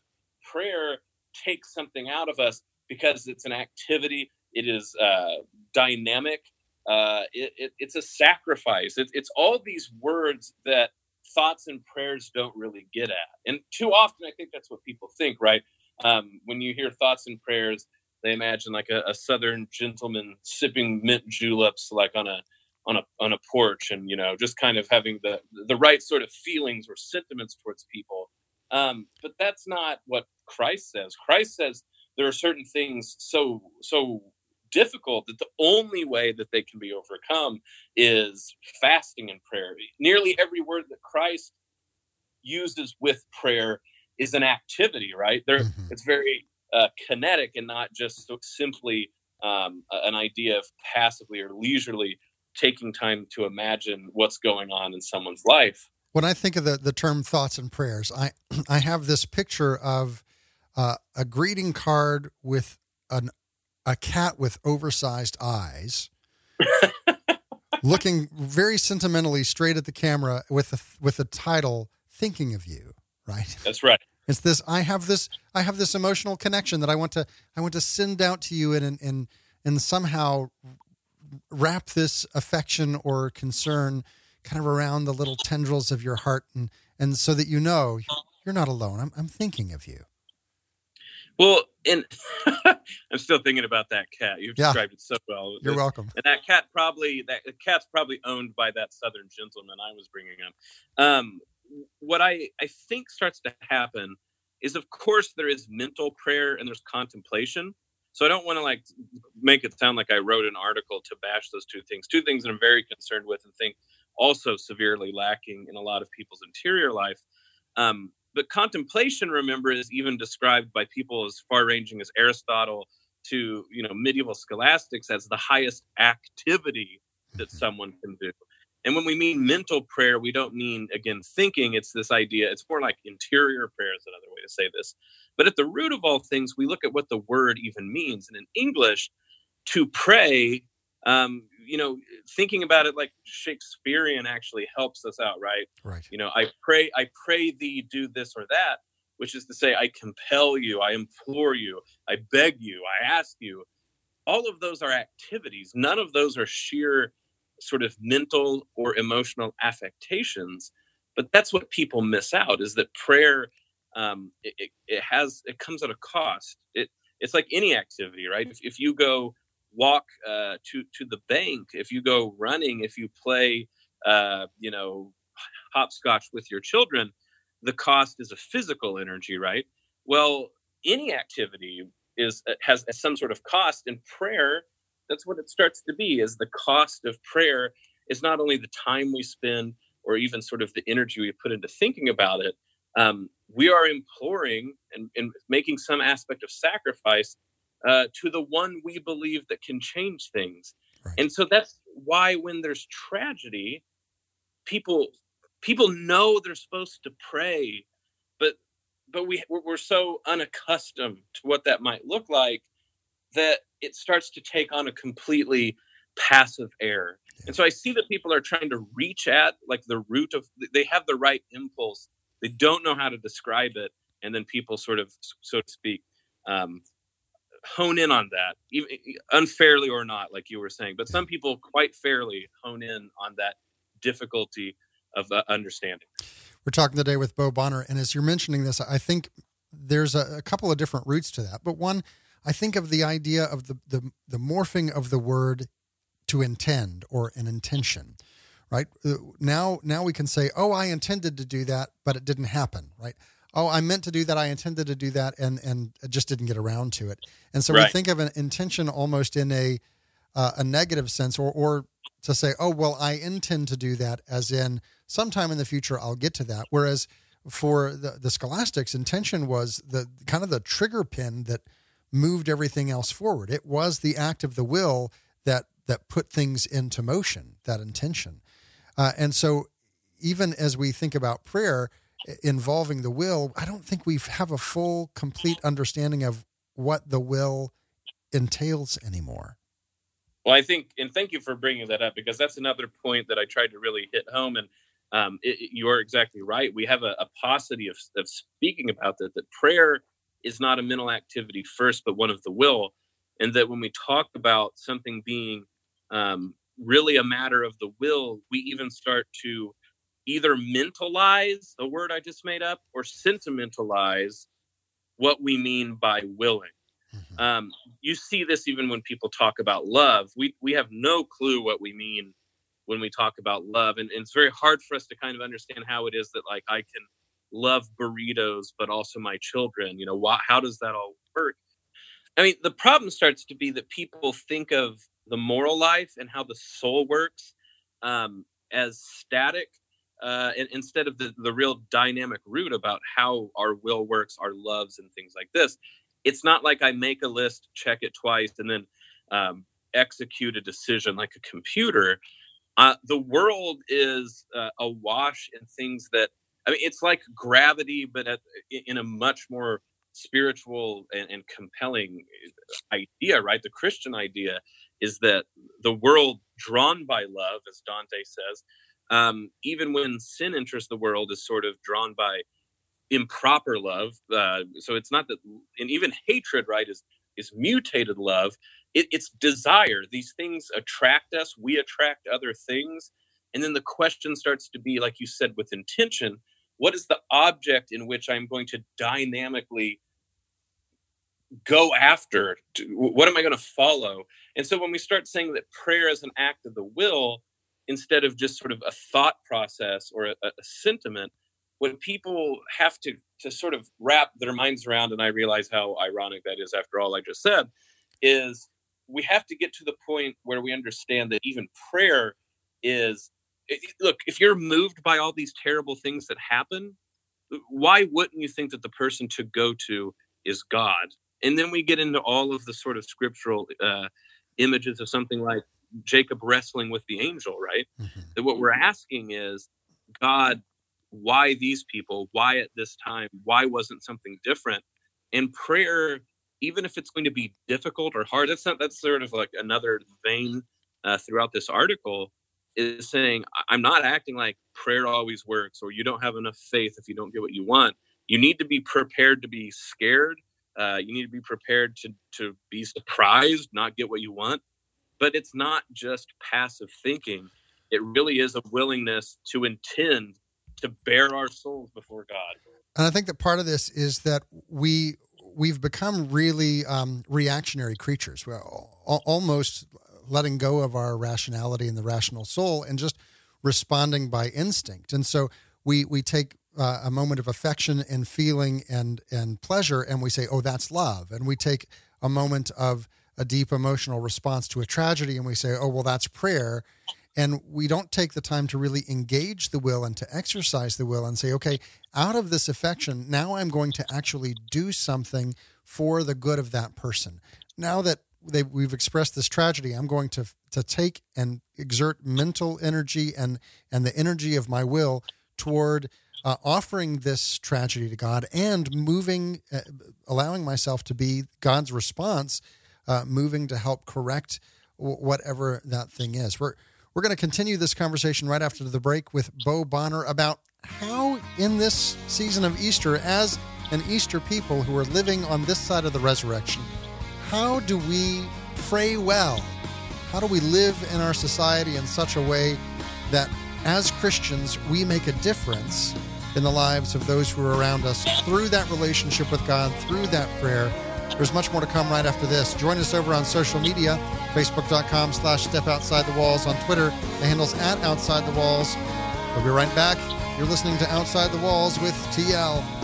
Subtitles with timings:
[0.51, 1.00] Prayer
[1.33, 4.31] takes something out of us because it's an activity.
[4.53, 6.41] It is uh, dynamic.
[6.89, 8.97] Uh, it, it, it's a sacrifice.
[8.97, 10.91] It, it's all these words that
[11.33, 13.29] thoughts and prayers don't really get at.
[13.45, 15.61] And too often, I think that's what people think, right?
[16.03, 17.85] Um, when you hear thoughts and prayers,
[18.23, 22.41] they imagine like a, a southern gentleman sipping mint juleps like on a
[22.88, 26.01] on a on a porch and you know just kind of having the the right
[26.01, 28.29] sort of feelings or sentiments towards people
[28.71, 31.83] um, but that's not what christ says christ says
[32.17, 34.21] there are certain things so so
[34.71, 37.59] difficult that the only way that they can be overcome
[37.97, 41.53] is fasting and prayer nearly every word that christ
[42.41, 43.81] uses with prayer
[44.17, 45.87] is an activity right there mm-hmm.
[45.89, 49.09] it's very uh, kinetic and not just so simply
[49.43, 52.17] um, an idea of passively or leisurely
[52.55, 55.89] taking time to imagine what's going on in someone's life.
[56.11, 58.31] When I think of the, the term thoughts and prayers, I,
[58.69, 60.23] I have this picture of
[60.75, 62.77] uh, a greeting card with
[63.09, 63.29] an,
[63.85, 66.09] a cat with oversized eyes.
[67.83, 72.93] looking very sentimentally straight at the camera with the with the title "Thinking of You."
[73.27, 73.55] Right.
[73.63, 74.01] That's right.
[74.27, 77.25] It's this I have this I have this emotional connection that I want to
[77.57, 79.27] I want to send out to you and and
[79.65, 80.49] and somehow
[81.49, 84.03] wrap this affection or concern
[84.43, 86.69] kind of around the little tendrils of your heart and
[87.00, 88.00] and so that you know
[88.45, 89.00] you're not alone.
[89.00, 90.05] I'm I'm thinking of you.
[91.39, 92.05] Well, and
[92.65, 94.41] I'm still thinking about that cat.
[94.41, 95.57] You've described it so well.
[95.62, 96.10] You're welcome.
[96.15, 100.36] And that cat probably that cat's probably owned by that southern gentleman I was bringing
[100.45, 101.03] up.
[101.03, 101.39] Um,
[102.00, 104.15] what I, I think starts to happen
[104.62, 107.74] is, of course, there is mental prayer and there's contemplation.
[108.13, 108.83] So I don't want to like
[109.41, 112.07] make it sound like I wrote an article to bash those two things.
[112.07, 113.75] Two things that I'm very concerned with and think
[114.17, 117.19] also severely lacking in a lot of people's interior life.
[117.77, 122.87] Um, but contemplation, remember, is even described by people as far-ranging as Aristotle
[123.23, 127.01] to you know medieval scholastics as the highest activity
[127.33, 127.57] that mm-hmm.
[127.57, 128.31] someone can do.
[128.83, 131.75] And when we mean mental prayer, we don't mean, again, thinking.
[131.75, 134.95] It's this idea, it's more like interior prayer is another way to say this.
[135.37, 138.27] But at the root of all things, we look at what the word even means.
[138.27, 139.11] And in English,
[139.67, 140.63] to pray,
[141.05, 141.97] um, you know,
[142.37, 145.67] thinking about it like Shakespearean actually helps us out, right?
[145.83, 146.05] Right.
[146.11, 148.77] You know, I pray, I pray thee do this or that,
[149.17, 153.37] which is to say, I compel you, I implore you, I beg you, I ask
[153.39, 153.63] you.
[154.27, 155.71] all of those are activities.
[155.75, 157.13] None of those are sheer
[157.59, 160.71] sort of mental or emotional affectations.
[161.15, 163.47] But that's what people miss out is that prayer
[163.95, 166.57] um, it, it, has it comes at a cost.
[166.73, 168.49] It it's like any activity, right?
[168.49, 169.33] If, if you go
[169.73, 173.67] walk uh, to to the bank, if you go running, if you play,
[174.05, 175.13] uh, you know,
[175.73, 177.11] hopscotch with your children,
[177.63, 179.65] the cost is a physical energy, right?
[180.05, 180.49] Well,
[180.85, 181.87] any activity
[182.17, 184.63] is uh, has some sort of cost, and prayer
[185.09, 186.21] that's what it starts to be.
[186.21, 187.73] Is the cost of prayer
[188.09, 189.73] is not only the time we spend
[190.03, 192.55] or even sort of the energy we put into thinking about it.
[192.97, 197.37] Um, we are imploring and, and, making some aspect of sacrifice
[197.88, 200.75] uh, to the one we believe that can change things.
[201.05, 201.15] Right.
[201.19, 203.83] And so that's why when there's tragedy,
[204.65, 205.07] people
[205.61, 207.85] people know they're supposed to pray,
[208.39, 208.53] but
[209.11, 212.61] but we we're so unaccustomed to what that might look like
[213.33, 215.77] that it starts to take on a completely
[216.17, 217.17] passive air.
[217.47, 220.47] And so I see that people are trying to reach at like the root of
[220.73, 222.09] they have the right impulse.
[222.41, 223.91] They don't know how to describe it,
[224.23, 225.11] and then people sort of,
[225.41, 226.03] so to speak,
[226.47, 226.81] um,
[227.65, 228.89] hone in on that, even
[229.31, 230.95] unfairly or not, like you were saying.
[230.97, 233.55] But some people quite fairly hone in on that
[234.01, 234.75] difficulty
[235.15, 236.07] of uh, understanding.
[236.65, 239.29] We're talking today with Bo Bonner, and as you're mentioning this, I think
[239.71, 241.61] there's a, a couple of different roots to that.
[241.63, 242.03] But one,
[242.45, 245.67] I think of the idea of the, the the morphing of the word
[246.27, 248.15] to intend or an intention
[248.69, 252.23] right uh, now now we can say oh i intended to do that but it
[252.23, 253.15] didn't happen right
[253.53, 256.46] oh i meant to do that i intended to do that and and just didn't
[256.46, 257.20] get around to it
[257.53, 257.86] and so right.
[257.86, 259.77] we think of an intention almost in a
[260.34, 261.86] uh, a negative sense or or
[262.22, 266.00] to say oh well i intend to do that as in sometime in the future
[266.00, 267.07] i'll get to that whereas
[267.50, 271.61] for the, the scholastics intention was the kind of the trigger pin that
[272.11, 275.11] moved everything else forward it was the act of the will
[275.44, 278.42] that that put things into motion, that intention.
[278.98, 279.66] Uh, and so,
[280.22, 281.90] even as we think about prayer
[282.44, 287.20] involving the will, I don't think we have a full, complete understanding of what the
[287.20, 287.74] will
[288.31, 289.57] entails anymore.
[290.46, 293.38] Well, I think, and thank you for bringing that up because that's another point that
[293.38, 294.55] I tried to really hit home.
[294.55, 294.68] And
[295.12, 296.74] um, it, you are exactly right.
[296.74, 300.03] We have a, a paucity of, of speaking about that, that prayer
[300.44, 302.94] is not a mental activity first, but one of the will.
[303.40, 305.66] And that when we talk about something being
[306.10, 306.53] um,
[306.84, 309.74] really a matter of the will, we even start to
[310.27, 314.48] either mentalize a word I just made up or sentimentalize
[315.18, 316.70] what we mean by willing.
[317.16, 317.42] Mm-hmm.
[317.42, 320.29] Um, you see this even when people talk about love.
[320.36, 322.34] We we have no clue what we mean
[322.86, 325.42] when we talk about love, and, and it's very hard for us to kind of
[325.42, 327.05] understand how it is that like I can
[327.53, 330.00] love burritos but also my children.
[330.00, 331.55] You know, why, how does that all work?
[332.38, 336.29] I mean, the problem starts to be that people think of the moral life and
[336.29, 337.53] how the soul works
[338.01, 339.68] um, as static
[340.22, 345.00] uh, instead of the, the real dynamic root about how our will works, our loves,
[345.00, 345.77] and things like this.
[346.24, 348.86] It's not like I make a list, check it twice, and then
[349.31, 352.20] um, execute a decision like a computer.
[352.77, 356.29] Uh, the world is uh, awash in things that
[356.68, 359.81] I mean, it's like gravity, but at, in a much more
[360.14, 362.24] spiritual and, and compelling
[362.94, 363.62] idea, right?
[363.64, 364.60] The Christian idea
[365.00, 365.46] is that
[365.81, 368.64] the world drawn by love, as Dante says,
[369.11, 372.41] um, even when sin enters the world, is sort of drawn by
[373.11, 374.13] improper love.
[374.35, 375.39] Uh, so it's not that,
[375.79, 377.03] and even hatred, right, is
[377.37, 378.55] is mutated love.
[378.95, 380.03] It, it's desire.
[380.11, 381.55] These things attract us.
[381.59, 383.11] We attract other things,
[383.53, 386.39] and then the question starts to be, like you said, with intention.
[386.77, 390.01] What is the object in which I'm going to dynamically
[391.65, 392.57] go after?
[392.89, 394.24] What am I going to follow?
[394.55, 397.43] And so when we start saying that prayer is an act of the will
[397.91, 401.31] instead of just sort of a thought process or a, a sentiment,
[401.79, 405.95] what people have to to sort of wrap their minds around, and I realize how
[405.99, 407.65] ironic that is after all I just said,
[408.21, 408.69] is
[409.07, 412.35] we have to get to the point where we understand that even prayer
[412.81, 413.31] is
[413.99, 416.95] look, if you're moved by all these terrible things that happen,
[417.69, 420.13] why wouldn't you think that the person to go to
[420.45, 421.07] is God?
[421.43, 424.07] And then we get into all of the sort of scriptural uh,
[424.57, 425.63] images of something like
[426.03, 427.87] Jacob wrestling with the angel, right?
[427.99, 428.19] Mm-hmm.
[428.35, 429.69] That what we're asking is,
[430.21, 430.61] God,
[431.09, 432.29] why these people?
[432.31, 433.29] Why at this time?
[433.43, 434.83] Why wasn't something different?
[435.33, 436.21] And prayer,
[436.61, 439.51] even if it's going to be difficult or hard, that's not that's sort of like
[439.53, 440.63] another vein
[441.03, 442.31] uh, throughout this article
[442.75, 446.95] is saying, I'm not acting like prayer always works or you don't have enough faith
[446.97, 447.95] if you don't get what you want.
[448.27, 450.39] You need to be prepared to be scared
[450.77, 454.61] Uh, you need to be prepared to to be surprised, not get what you want.
[455.22, 457.48] But it's not just passive thinking.
[457.92, 460.36] It really is a willingness to intend
[460.81, 462.55] to bare our souls before God.
[462.98, 465.16] And I think that part of this is that we
[465.55, 468.46] we've become really um, reactionary creatures.
[468.46, 469.86] We're almost
[470.27, 473.18] letting go of our rationality and the rational soul and just
[473.64, 475.14] responding by instinct.
[475.14, 475.50] And so
[475.84, 480.29] we we take uh, a moment of affection and feeling and and pleasure, and we
[480.29, 481.88] say, "Oh, that's love." And we take
[482.22, 483.07] a moment of
[483.41, 486.83] a deep emotional response to a tragedy, and we say, "Oh, well, that's prayer."
[487.35, 491.05] And we don't take the time to really engage the will and to exercise the
[491.07, 491.79] will and say, "Okay,
[492.13, 496.71] out of this affection, now I'm going to actually do something for the good of
[496.71, 497.41] that person."
[497.77, 502.79] Now that they, we've expressed this tragedy, I'm going to to take and exert mental
[502.81, 503.59] energy and
[503.91, 505.23] and the energy of my will
[505.57, 506.09] toward
[506.43, 509.81] uh, offering this tragedy to God and moving, uh,
[510.27, 512.61] allowing myself to be God's response,
[513.11, 514.59] uh, moving to help correct
[514.97, 516.59] w- whatever that thing is.
[516.59, 516.75] We're
[517.13, 521.39] we're going to continue this conversation right after the break with Bo Bonner about how,
[521.57, 523.59] in this season of Easter, as
[523.91, 526.81] an Easter people who are living on this side of the resurrection,
[527.50, 528.45] how do we
[528.87, 529.57] pray well?
[530.31, 532.77] How do we live in our society in such a way
[533.31, 533.50] that
[533.83, 536.15] as Christians, we make a difference
[536.55, 540.27] in the lives of those who are around us through that relationship with God, through
[540.27, 540.89] that prayer.
[541.37, 542.74] There's much more to come right after this.
[542.75, 544.20] Join us over on social media,
[544.53, 546.67] facebook.com slash step outside the walls.
[546.67, 547.05] On Twitter,
[547.39, 548.96] the handle's at outside the walls.
[549.55, 550.17] We'll be right back.
[550.57, 553.00] You're listening to Outside the Walls with TL.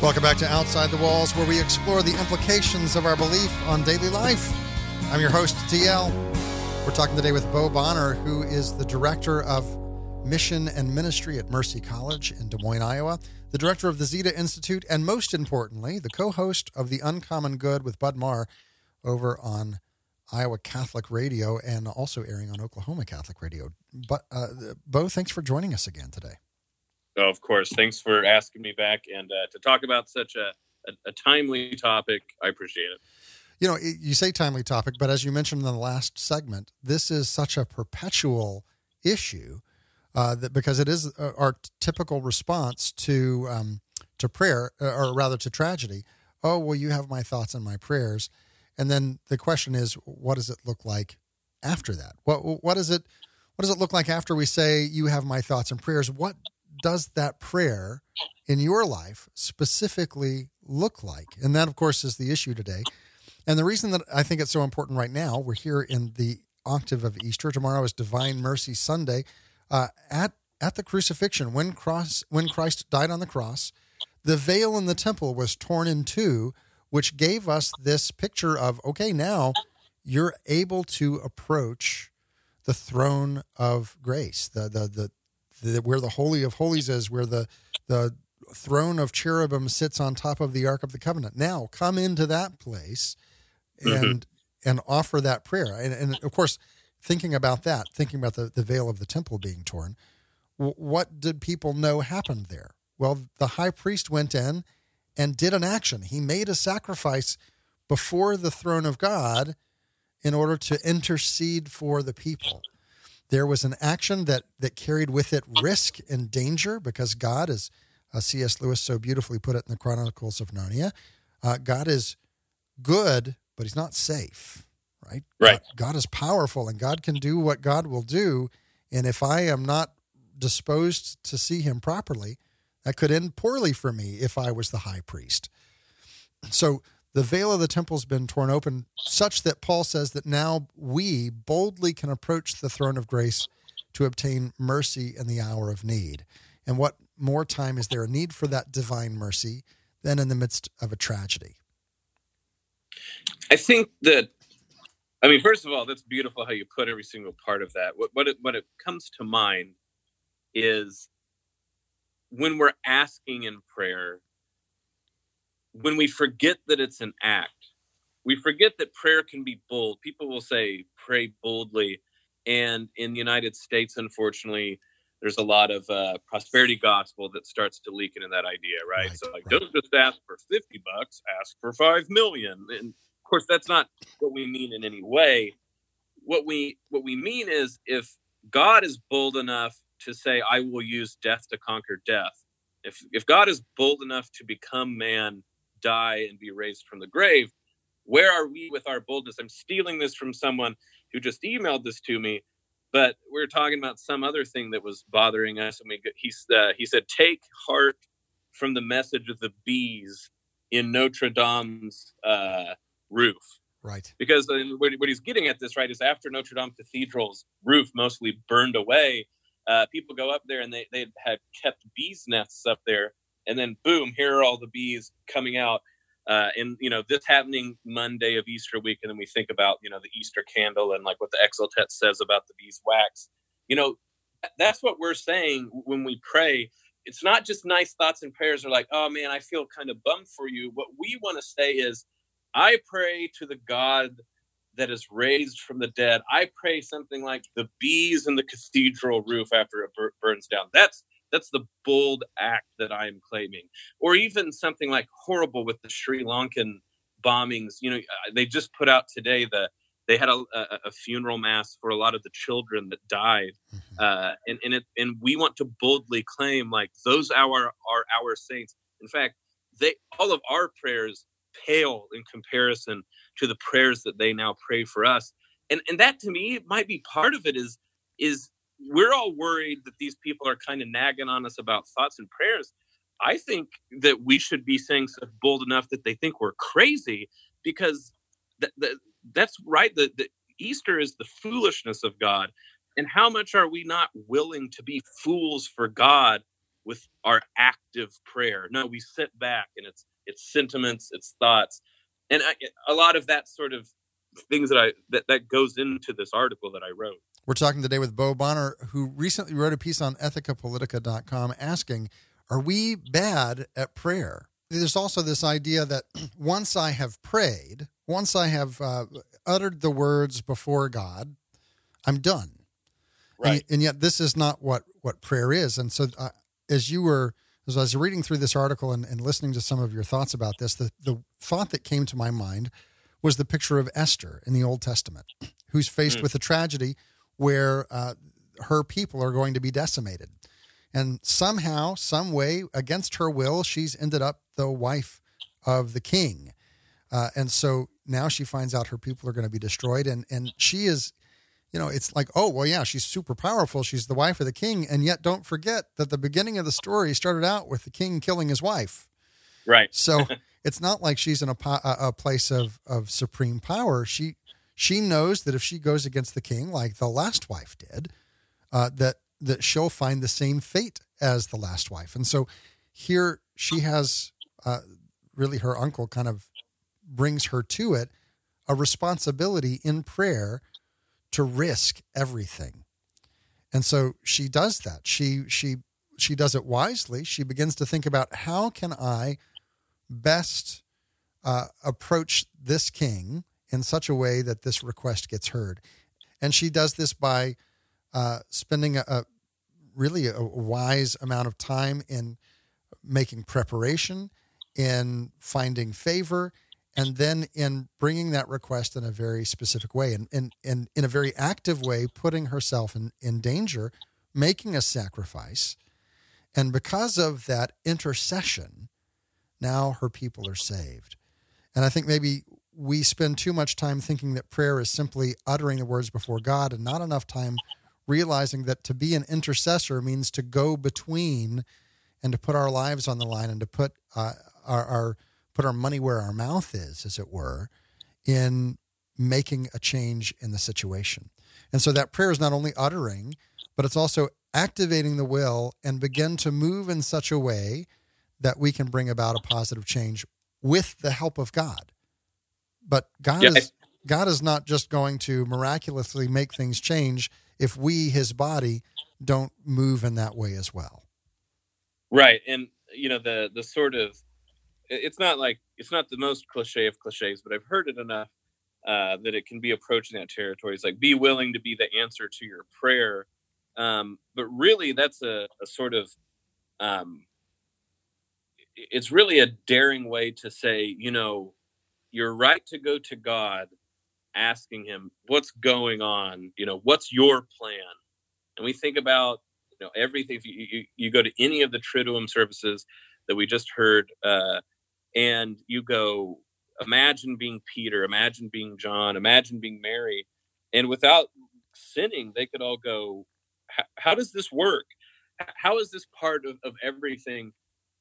[0.00, 3.82] Welcome back to Outside the Walls, where we explore the implications of our belief on
[3.82, 4.48] daily life.
[5.10, 6.12] I'm your host, TL.
[6.86, 9.66] We're talking today with Bo Bonner, who is the director of
[10.24, 13.18] mission and ministry at Mercy College in Des Moines, Iowa,
[13.50, 17.56] the director of the Zeta Institute, and most importantly, the co host of The Uncommon
[17.56, 18.46] Good with Bud Marr
[19.04, 19.80] over on
[20.32, 23.70] Iowa Catholic Radio and also airing on Oklahoma Catholic Radio.
[23.92, 24.46] But, uh,
[24.86, 26.34] Bo, thanks for joining us again today.
[27.18, 27.70] Of course.
[27.74, 30.52] Thanks for asking me back and uh, to talk about such a,
[30.88, 32.22] a, a, timely topic.
[32.42, 33.00] I appreciate it.
[33.60, 37.10] You know, you say timely topic, but as you mentioned in the last segment, this
[37.10, 38.64] is such a perpetual
[39.04, 39.60] issue
[40.14, 43.80] uh, that because it is uh, our typical response to um,
[44.18, 46.04] to prayer, uh, or rather to tragedy.
[46.42, 48.30] Oh, well, you have my thoughts and my prayers,
[48.76, 51.18] and then the question is, what does it look like
[51.62, 52.14] after that?
[52.24, 53.02] What what is it?
[53.56, 56.10] What does it look like after we say you have my thoughts and prayers?
[56.10, 56.36] What
[56.82, 58.02] does that prayer
[58.46, 61.28] in your life specifically look like?
[61.42, 62.82] And that, of course, is the issue today.
[63.46, 66.38] And the reason that I think it's so important right now, we're here in the
[66.66, 67.50] octave of Easter.
[67.50, 69.24] Tomorrow is Divine Mercy Sunday.
[69.70, 73.72] Uh, at at the crucifixion, when cross when Christ died on the cross,
[74.24, 76.52] the veil in the temple was torn in two,
[76.90, 79.52] which gave us this picture of okay, now
[80.04, 82.10] you're able to approach
[82.64, 85.10] the throne of grace, the the the
[85.62, 87.46] the, where the holy of holies is, where the
[87.86, 88.14] the
[88.54, 91.36] throne of cherubim sits on top of the ark of the covenant.
[91.36, 93.16] Now come into that place
[93.84, 94.04] mm-hmm.
[94.04, 94.68] and mm-hmm.
[94.68, 95.78] and offer that prayer.
[95.80, 96.58] And, and, of course,
[97.02, 99.96] thinking about that, thinking about the, the veil of the temple being torn,
[100.58, 102.70] w- what did people know happened there?
[102.98, 104.64] Well, the high priest went in
[105.16, 106.02] and did an action.
[106.02, 107.36] He made a sacrifice
[107.88, 109.54] before the throne of God
[110.22, 112.62] in order to intercede for the people.
[113.30, 117.70] There was an action that that carried with it risk and danger because God, as
[118.12, 118.60] uh, C.S.
[118.60, 120.92] Lewis so beautifully put it in the Chronicles of Narnia,
[121.42, 122.16] uh, God is
[122.82, 124.64] good, but He's not safe.
[125.04, 125.22] Right.
[125.38, 125.60] Right.
[125.76, 128.48] God, God is powerful, and God can do what God will do.
[128.90, 129.92] And if I am not
[130.38, 132.38] disposed to see Him properly,
[132.84, 135.50] that could end poorly for me if I was the high priest.
[136.50, 136.82] So
[137.14, 140.68] the veil of the temple has been torn open, such that Paul says that now
[140.76, 143.48] we boldly can approach the throne of grace
[143.94, 146.24] to obtain mercy in the hour of need.
[146.66, 149.62] And what more time is there a need for that divine mercy
[150.02, 151.56] than in the midst of a tragedy?
[153.50, 154.28] I think that,
[155.22, 157.94] I mean, first of all, that's beautiful how you put every single part of that.
[157.96, 159.72] What, what, it, what it comes to mind
[160.54, 161.08] is
[162.30, 164.20] when we're asking in prayer,
[165.72, 167.68] when we forget that it's an act,
[168.24, 170.00] we forget that prayer can be bold.
[170.02, 172.00] People will say, pray boldly.
[172.46, 174.80] And in the United States, unfortunately,
[175.20, 179.08] there's a lot of uh, prosperity gospel that starts to leak into that idea, right?
[179.08, 179.60] right so like, right.
[179.60, 182.66] don't just ask for 50 bucks, ask for 5 million.
[182.78, 183.88] And of course, that's not
[184.20, 185.54] what we mean in any way.
[186.22, 188.14] What we what we mean is if
[188.50, 192.44] God is bold enough to say, I will use death to conquer death.
[192.84, 195.42] If if God is bold enough to become man,
[195.80, 197.52] die and be raised from the grave,
[198.04, 199.36] where are we with our boldness?
[199.38, 200.76] I'm stealing this from someone
[201.12, 202.42] who just emailed this to me
[202.92, 206.32] but we are talking about some other thing that was bothering us, and we he
[206.54, 207.96] uh, he said, "Take heart
[208.52, 210.30] from the message of the bees
[210.70, 212.74] in Notre Dame's uh,
[213.10, 213.36] roof."
[213.82, 214.12] Right.
[214.18, 217.90] Because uh, what, what, he's getting at this right is after Notre Dame Cathedral's roof
[217.94, 219.28] mostly burned away,
[219.68, 223.12] uh, people go up there and they they had kept bees nests up there,
[223.48, 225.80] and then boom, here are all the bees coming out
[226.28, 229.78] uh, and you know this happening Monday of Easter week, and then we think about
[229.82, 233.30] you know the Easter candle and like what the Exultet says about the beeswax.
[233.66, 233.94] You know,
[234.58, 236.70] that's what we're saying when we pray.
[237.06, 240.02] It's not just nice thoughts and prayers are like, oh man, I feel kind of
[240.04, 240.70] bummed for you.
[240.74, 242.04] What we want to say is,
[242.54, 244.10] I pray to the God
[244.76, 246.20] that is raised from the dead.
[246.30, 250.66] I pray something like the bees in the cathedral roof after it burns down.
[250.74, 253.62] That's that's the bold act that I am claiming.
[254.00, 256.80] Or even something like horrible with the Sri Lankan
[257.24, 257.76] bombings.
[257.80, 259.68] You know, uh, they just put out today the
[260.06, 263.96] they had a, a, funeral mass for a lot of the children that died, mm-hmm.
[263.98, 268.34] uh, and and it and we want to boldly claim like those are are our
[268.34, 268.74] saints.
[269.02, 269.34] In fact,
[269.78, 271.26] they all of our prayers
[271.66, 273.02] pale in comparison
[273.36, 275.32] to the prayers that they now pray for us.
[275.68, 277.78] And and that to me might be part of it is
[278.18, 278.48] is
[278.80, 282.30] we're all worried that these people are kind of nagging on us about thoughts and
[282.30, 282.72] prayers.
[283.20, 283.68] I think
[284.00, 287.28] that we should be saying stuff bold enough that they think we're crazy
[287.64, 288.12] because
[288.60, 288.96] th- th-
[289.34, 289.94] that's right.
[289.94, 290.28] The, the
[290.60, 292.50] Easter is the foolishness of God.
[292.96, 296.42] And how much are we not willing to be fools for God
[296.84, 298.68] with our active prayer?
[298.70, 301.82] No, we sit back and it's it's sentiments, it's thoughts,
[302.30, 302.54] and I,
[302.88, 303.88] a lot of that sort of
[304.50, 307.18] things that I that that goes into this article that I wrote.
[307.48, 312.10] We're talking today with Bo Bonner, who recently wrote a piece on ethikapolitika.com asking,
[312.50, 314.50] Are we bad at prayer?
[314.68, 316.02] There's also this idea that
[316.38, 319.06] once I have prayed, once I have uh,
[319.46, 321.36] uttered the words before God,
[322.06, 322.50] I'm done.
[323.38, 323.62] Right.
[323.62, 325.78] And, and, yet, this is not what, what prayer is.
[325.78, 326.28] And so, uh,
[326.68, 327.32] as you were,
[327.66, 330.34] as I was reading through this article and, and listening to some of your thoughts
[330.34, 332.70] about this, the, the thought that came to my mind
[333.22, 335.32] was the picture of Esther in the Old Testament,
[335.70, 336.22] who's faced mm.
[336.24, 336.94] with a tragedy
[337.38, 338.14] where uh,
[338.64, 340.28] her people are going to be decimated.
[340.92, 345.20] And somehow, some way, against her will, she's ended up the wife
[345.64, 346.52] of the king.
[347.10, 350.06] Uh, and so now she finds out her people are going to be destroyed.
[350.06, 351.12] And, and she is,
[351.72, 353.82] you know, it's like, oh, well, yeah, she's super powerful.
[353.82, 354.86] She's the wife of the king.
[354.88, 358.20] And yet, don't forget that the beginning of the story started out with the king
[358.20, 359.08] killing his wife.
[359.66, 359.94] Right.
[359.94, 360.26] So
[360.64, 364.04] it's not like she's in a, a place of, of supreme power.
[364.04, 364.36] She
[364.80, 368.12] she knows that if she goes against the king, like the last wife did,
[368.72, 372.14] uh, that that she'll find the same fate as the last wife.
[372.14, 372.46] And so
[372.92, 374.30] here she has
[374.64, 374.78] uh,
[375.34, 376.46] really her uncle kind of
[377.04, 378.10] brings her to it
[378.68, 380.62] a responsibility in prayer
[381.32, 382.84] to risk everything.
[383.72, 385.00] And so she does that.
[385.02, 385.78] She she
[386.18, 387.24] she does it wisely.
[387.24, 389.38] She begins to think about how can I
[390.08, 390.84] best
[391.42, 395.80] uh, approach this king in such a way that this request gets heard.
[396.40, 397.56] And she does this by
[398.14, 399.24] uh, spending a, a
[399.94, 402.38] really a wise amount of time in
[403.02, 404.30] making preparation,
[404.76, 406.52] in finding favor,
[406.96, 411.04] and then in bringing that request in a very specific way and, and, and in
[411.04, 413.92] a very active way, putting herself in, in danger,
[414.34, 415.76] making a sacrifice.
[416.54, 418.88] And because of that intercession,
[419.60, 421.16] now her people are saved.
[421.74, 422.42] And I think maybe
[422.78, 426.72] we spend too much time thinking that prayer is simply uttering the words before God
[426.72, 427.56] and not enough time
[428.06, 431.64] realizing that to be an intercessor means to go between
[432.22, 434.32] and to put our lives on the line and to put uh,
[434.64, 435.16] our, our
[435.54, 437.68] put our money where our mouth is, as it were,
[438.24, 438.78] in
[439.18, 441.30] making a change in the situation.
[441.72, 443.34] And so that prayer is not only uttering,
[443.76, 447.86] but it's also activating the will and begin to move in such a way
[448.40, 450.24] that we can bring about a positive change
[450.62, 451.90] with the help of God.
[452.88, 453.72] But God yeah, is
[454.06, 458.82] God is not just going to miraculously make things change if we, His body,
[459.22, 461.04] don't move in that way as well.
[462.10, 464.16] Right, and you know the the sort of
[464.88, 468.28] it's not like it's not the most cliche of cliches, but I've heard it enough
[468.86, 470.74] uh, that it can be approaching that territory.
[470.74, 473.26] It's like be willing to be the answer to your prayer.
[473.76, 476.10] Um, but really, that's a, a sort of
[476.80, 477.26] um,
[478.76, 481.52] it's really a daring way to say, you know,
[482.10, 483.68] you're right to go to God,
[484.34, 486.52] asking Him, "What's going on?
[486.56, 487.78] You know, what's your plan?"
[488.56, 489.40] And we think about,
[489.70, 490.36] you know, everything.
[490.36, 492.84] If you, you, you go to any of the Triduum services
[493.28, 494.60] that we just heard, uh,
[495.14, 496.38] and you go,
[496.80, 500.26] imagine being Peter, imagine being John, imagine being Mary,
[500.72, 501.28] and without
[501.74, 503.26] sinning, they could all go,
[503.96, 504.86] "How does this work?
[505.56, 507.52] How is this part of, of everything?"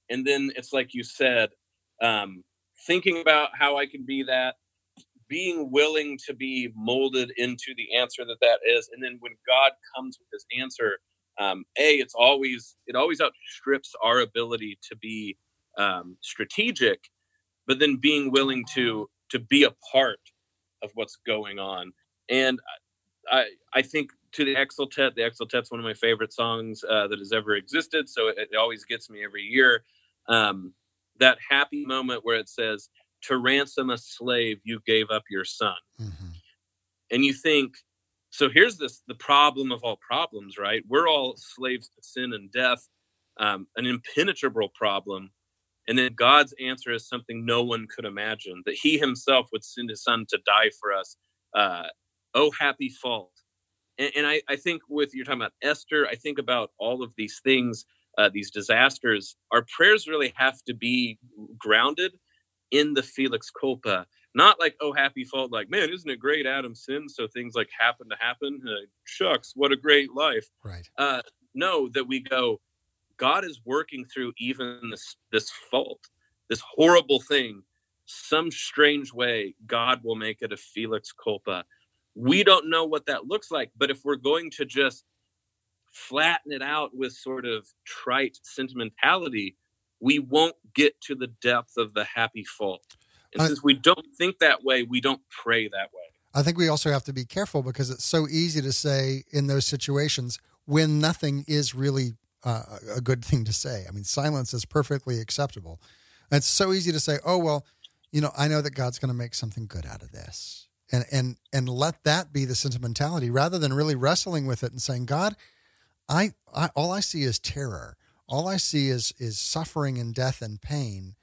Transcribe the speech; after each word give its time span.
And 0.09 0.25
then 0.25 0.51
it's 0.55 0.73
like 0.73 0.93
you 0.93 1.03
said, 1.03 1.49
um, 2.01 2.43
thinking 2.85 3.21
about 3.21 3.49
how 3.53 3.77
I 3.77 3.85
can 3.85 4.05
be 4.05 4.23
that, 4.23 4.55
being 5.27 5.71
willing 5.71 6.17
to 6.25 6.33
be 6.33 6.71
molded 6.75 7.31
into 7.37 7.73
the 7.75 7.95
answer 7.95 8.23
that 8.25 8.39
that 8.41 8.59
is, 8.65 8.89
and 8.93 9.03
then 9.03 9.17
when 9.19 9.33
God 9.47 9.71
comes 9.95 10.17
with 10.19 10.27
His 10.31 10.45
answer, 10.59 10.99
um, 11.39 11.65
a 11.77 11.95
it's 11.95 12.15
always 12.15 12.75
it 12.87 12.95
always 12.95 13.21
outstrips 13.21 13.93
our 14.03 14.19
ability 14.19 14.79
to 14.89 14.95
be 14.95 15.37
um, 15.77 16.17
strategic, 16.21 17.09
but 17.67 17.79
then 17.79 17.97
being 17.97 18.31
willing 18.31 18.65
to 18.73 19.09
to 19.29 19.39
be 19.39 19.63
a 19.63 19.73
part 19.91 20.19
of 20.81 20.91
what's 20.95 21.17
going 21.25 21.59
on. 21.59 21.91
And 22.29 22.59
I 23.31 23.45
I 23.73 23.81
think 23.81 24.11
to 24.33 24.45
the 24.45 24.55
Exultet, 24.55 25.15
the 25.15 25.21
Exultet's 25.21 25.71
one 25.71 25.79
of 25.79 25.83
my 25.83 25.93
favorite 25.93 26.33
songs 26.33 26.83
uh, 26.89 27.07
that 27.07 27.19
has 27.19 27.31
ever 27.31 27.55
existed. 27.55 28.09
So 28.09 28.27
it, 28.27 28.37
it, 28.37 28.57
always 28.57 28.83
gets 28.83 29.09
me 29.09 29.23
every 29.23 29.43
year. 29.43 29.83
Um, 30.27 30.73
that 31.19 31.38
happy 31.49 31.86
moment 31.86 32.21
where 32.23 32.38
it 32.38 32.49
says, 32.49 32.89
"To 33.23 33.38
ransom 33.38 33.89
a 33.89 33.97
slave, 33.97 34.60
you 34.63 34.80
gave 34.86 35.10
up 35.10 35.23
your 35.30 35.45
son," 35.45 35.75
mm-hmm. 35.99 36.30
and 37.12 37.25
you 37.25 37.34
think, 37.34 37.75
so 38.30 38.49
here's 38.49 38.77
this 38.77 39.01
the 39.08 39.15
problem 39.15 39.71
of 39.71 39.84
all 39.84 39.97
problems, 39.97 40.58
right? 40.58 40.84
We're 40.88 41.08
all 41.08 41.36
slaves 41.38 41.89
to 41.89 42.03
sin 42.03 42.34
and 42.34 42.51
death, 42.51 42.88
um, 43.39 43.67
an 43.75 43.86
impenetrable 43.86 44.69
problem. 44.75 45.32
And 45.88 45.97
then 45.97 46.13
God's 46.15 46.53
answer 46.62 46.91
is 46.91 47.08
something 47.08 47.45
no 47.45 47.63
one 47.63 47.88
could 47.88 48.06
imagine 48.06 48.62
that 48.65 48.75
He 48.75 48.97
Himself 48.97 49.47
would 49.51 49.63
send 49.63 49.89
His 49.89 50.03
Son 50.03 50.25
to 50.30 50.39
die 50.45 50.69
for 50.80 50.93
us. 50.93 51.15
Uh, 51.56 51.88
oh, 52.34 52.51
happy 52.60 52.89
fault. 52.89 53.32
And, 53.97 54.12
and 54.15 54.27
I, 54.27 54.41
I, 54.49 54.58
think 54.58 54.82
with 54.89 55.15
you're 55.15 55.25
talking 55.25 55.41
about 55.41 55.53
Esther, 55.63 56.06
I 56.08 56.15
think 56.15 56.38
about 56.39 56.71
all 56.77 57.01
of 57.01 57.13
these 57.17 57.39
things, 57.43 57.86
uh, 58.17 58.30
these 58.34 58.51
disasters. 58.51 59.36
Our 59.51 59.65
prayers 59.75 60.08
really 60.08 60.34
have 60.36 60.62
to 60.63 60.73
be 60.73 61.19
grounded 61.58 62.13
in 62.71 62.93
the 62.93 63.03
Felix 63.03 63.49
Culpa, 63.49 64.06
not 64.36 64.60
like 64.60 64.75
oh 64.82 64.93
happy 64.93 65.23
fault, 65.23 65.51
like 65.51 65.69
man, 65.69 65.89
isn't 65.89 66.10
it 66.10 66.19
great 66.19 66.45
Adam 66.45 66.75
sinned, 66.75 67.12
so 67.12 67.27
things 67.27 67.56
like 67.56 67.69
happen 67.77 68.10
to 68.10 68.15
happen. 68.19 68.62
Uh, 68.67 68.86
shucks, 69.06 69.53
what 69.56 69.71
a 69.71 69.77
great 69.77 70.13
life. 70.13 70.47
Right. 70.63 70.88
Uh, 70.97 71.21
no, 71.53 71.89
that 71.89 72.08
we 72.08 72.19
go 72.19 72.60
God 73.17 73.43
is 73.43 73.62
working 73.65 74.06
through 74.06 74.34
even 74.38 74.80
this 74.91 75.17
this 75.32 75.49
fault, 75.69 75.99
this 76.49 76.62
horrible 76.75 77.19
thing. 77.21 77.63
Some 78.06 78.51
strange 78.51 79.12
way, 79.12 79.56
God 79.65 80.01
will 80.03 80.15
make 80.15 80.41
it 80.41 80.53
a 80.53 80.58
Felix 80.58 81.12
culpa. 81.12 81.65
We 82.15 82.43
don't 82.43 82.69
know 82.69 82.86
what 82.86 83.06
that 83.08 83.25
looks 83.25 83.51
like, 83.51 83.71
but 83.77 83.91
if 83.91 83.99
we're 84.06 84.15
going 84.15 84.49
to 84.51 84.65
just 84.65 85.03
flatten 85.97 86.51
it 86.51 86.62
out 86.62 86.91
with 86.93 87.13
sort 87.13 87.45
of 87.45 87.67
trite 87.86 88.38
sentimentality, 88.43 89.55
we 89.99 90.19
won't 90.19 90.55
get 90.73 90.99
to 91.01 91.15
the 91.15 91.27
depth 91.41 91.77
of 91.77 91.93
the 91.93 92.03
happy 92.03 92.43
fault. 92.43 92.95
And 93.33 93.41
I, 93.41 93.47
since 93.47 93.63
we 93.63 93.73
don't 93.73 94.05
think 94.17 94.39
that 94.39 94.63
way, 94.63 94.83
we 94.83 95.01
don't 95.01 95.21
pray 95.29 95.67
that 95.67 95.93
way. 95.93 96.07
I 96.33 96.43
think 96.43 96.57
we 96.57 96.69
also 96.69 96.91
have 96.91 97.03
to 97.05 97.13
be 97.13 97.25
careful 97.25 97.63
because 97.63 97.89
it's 97.89 98.05
so 98.05 98.27
easy 98.27 98.62
to 98.62 98.71
say 98.71 99.23
in 99.31 99.47
those 99.47 99.65
situations 99.65 100.39
when 100.65 100.99
nothing 100.99 101.43
is 101.47 101.73
really 101.73 102.13
uh, 102.43 102.63
a 102.95 103.01
good 103.01 103.25
thing 103.25 103.43
to 103.45 103.53
say. 103.53 103.86
I 103.88 103.91
mean, 103.91 104.03
silence 104.03 104.53
is 104.53 104.65
perfectly 104.65 105.19
acceptable. 105.19 105.81
And 106.29 106.38
it's 106.38 106.47
so 106.47 106.73
easy 106.73 106.91
to 106.91 106.99
say, 106.99 107.17
"Oh 107.25 107.38
well, 107.38 107.65
you 108.12 108.21
know, 108.21 108.31
I 108.38 108.47
know 108.47 108.62
that 108.62 108.75
God's 108.75 108.99
going 108.99 109.10
to 109.10 109.17
make 109.17 109.33
something 109.33 109.65
good 109.65 109.86
out 109.86 110.03
of 110.03 110.12
this," 110.12 110.67
and 110.91 111.05
and 111.12 111.38
and 111.51 111.69
let 111.69 112.03
that 112.03 112.33
be 112.33 112.45
the 112.45 112.55
sentimentality 112.55 113.29
rather 113.29 113.57
than 113.57 113.73
really 113.73 113.95
wrestling 113.95 114.45
with 114.45 114.62
it 114.63 114.71
and 114.71 114.81
saying, 114.81 115.05
"God, 115.05 115.36
I, 116.09 116.31
I 116.53 116.69
all 116.75 116.91
I 116.91 116.99
see 116.99 117.23
is 117.23 117.39
terror. 117.39 117.97
All 118.27 118.47
I 118.47 118.57
see 118.57 118.89
is 118.89 119.13
is 119.17 119.39
suffering 119.39 119.97
and 119.97 120.13
death 120.13 120.41
and 120.41 120.61
pain." 120.61 121.15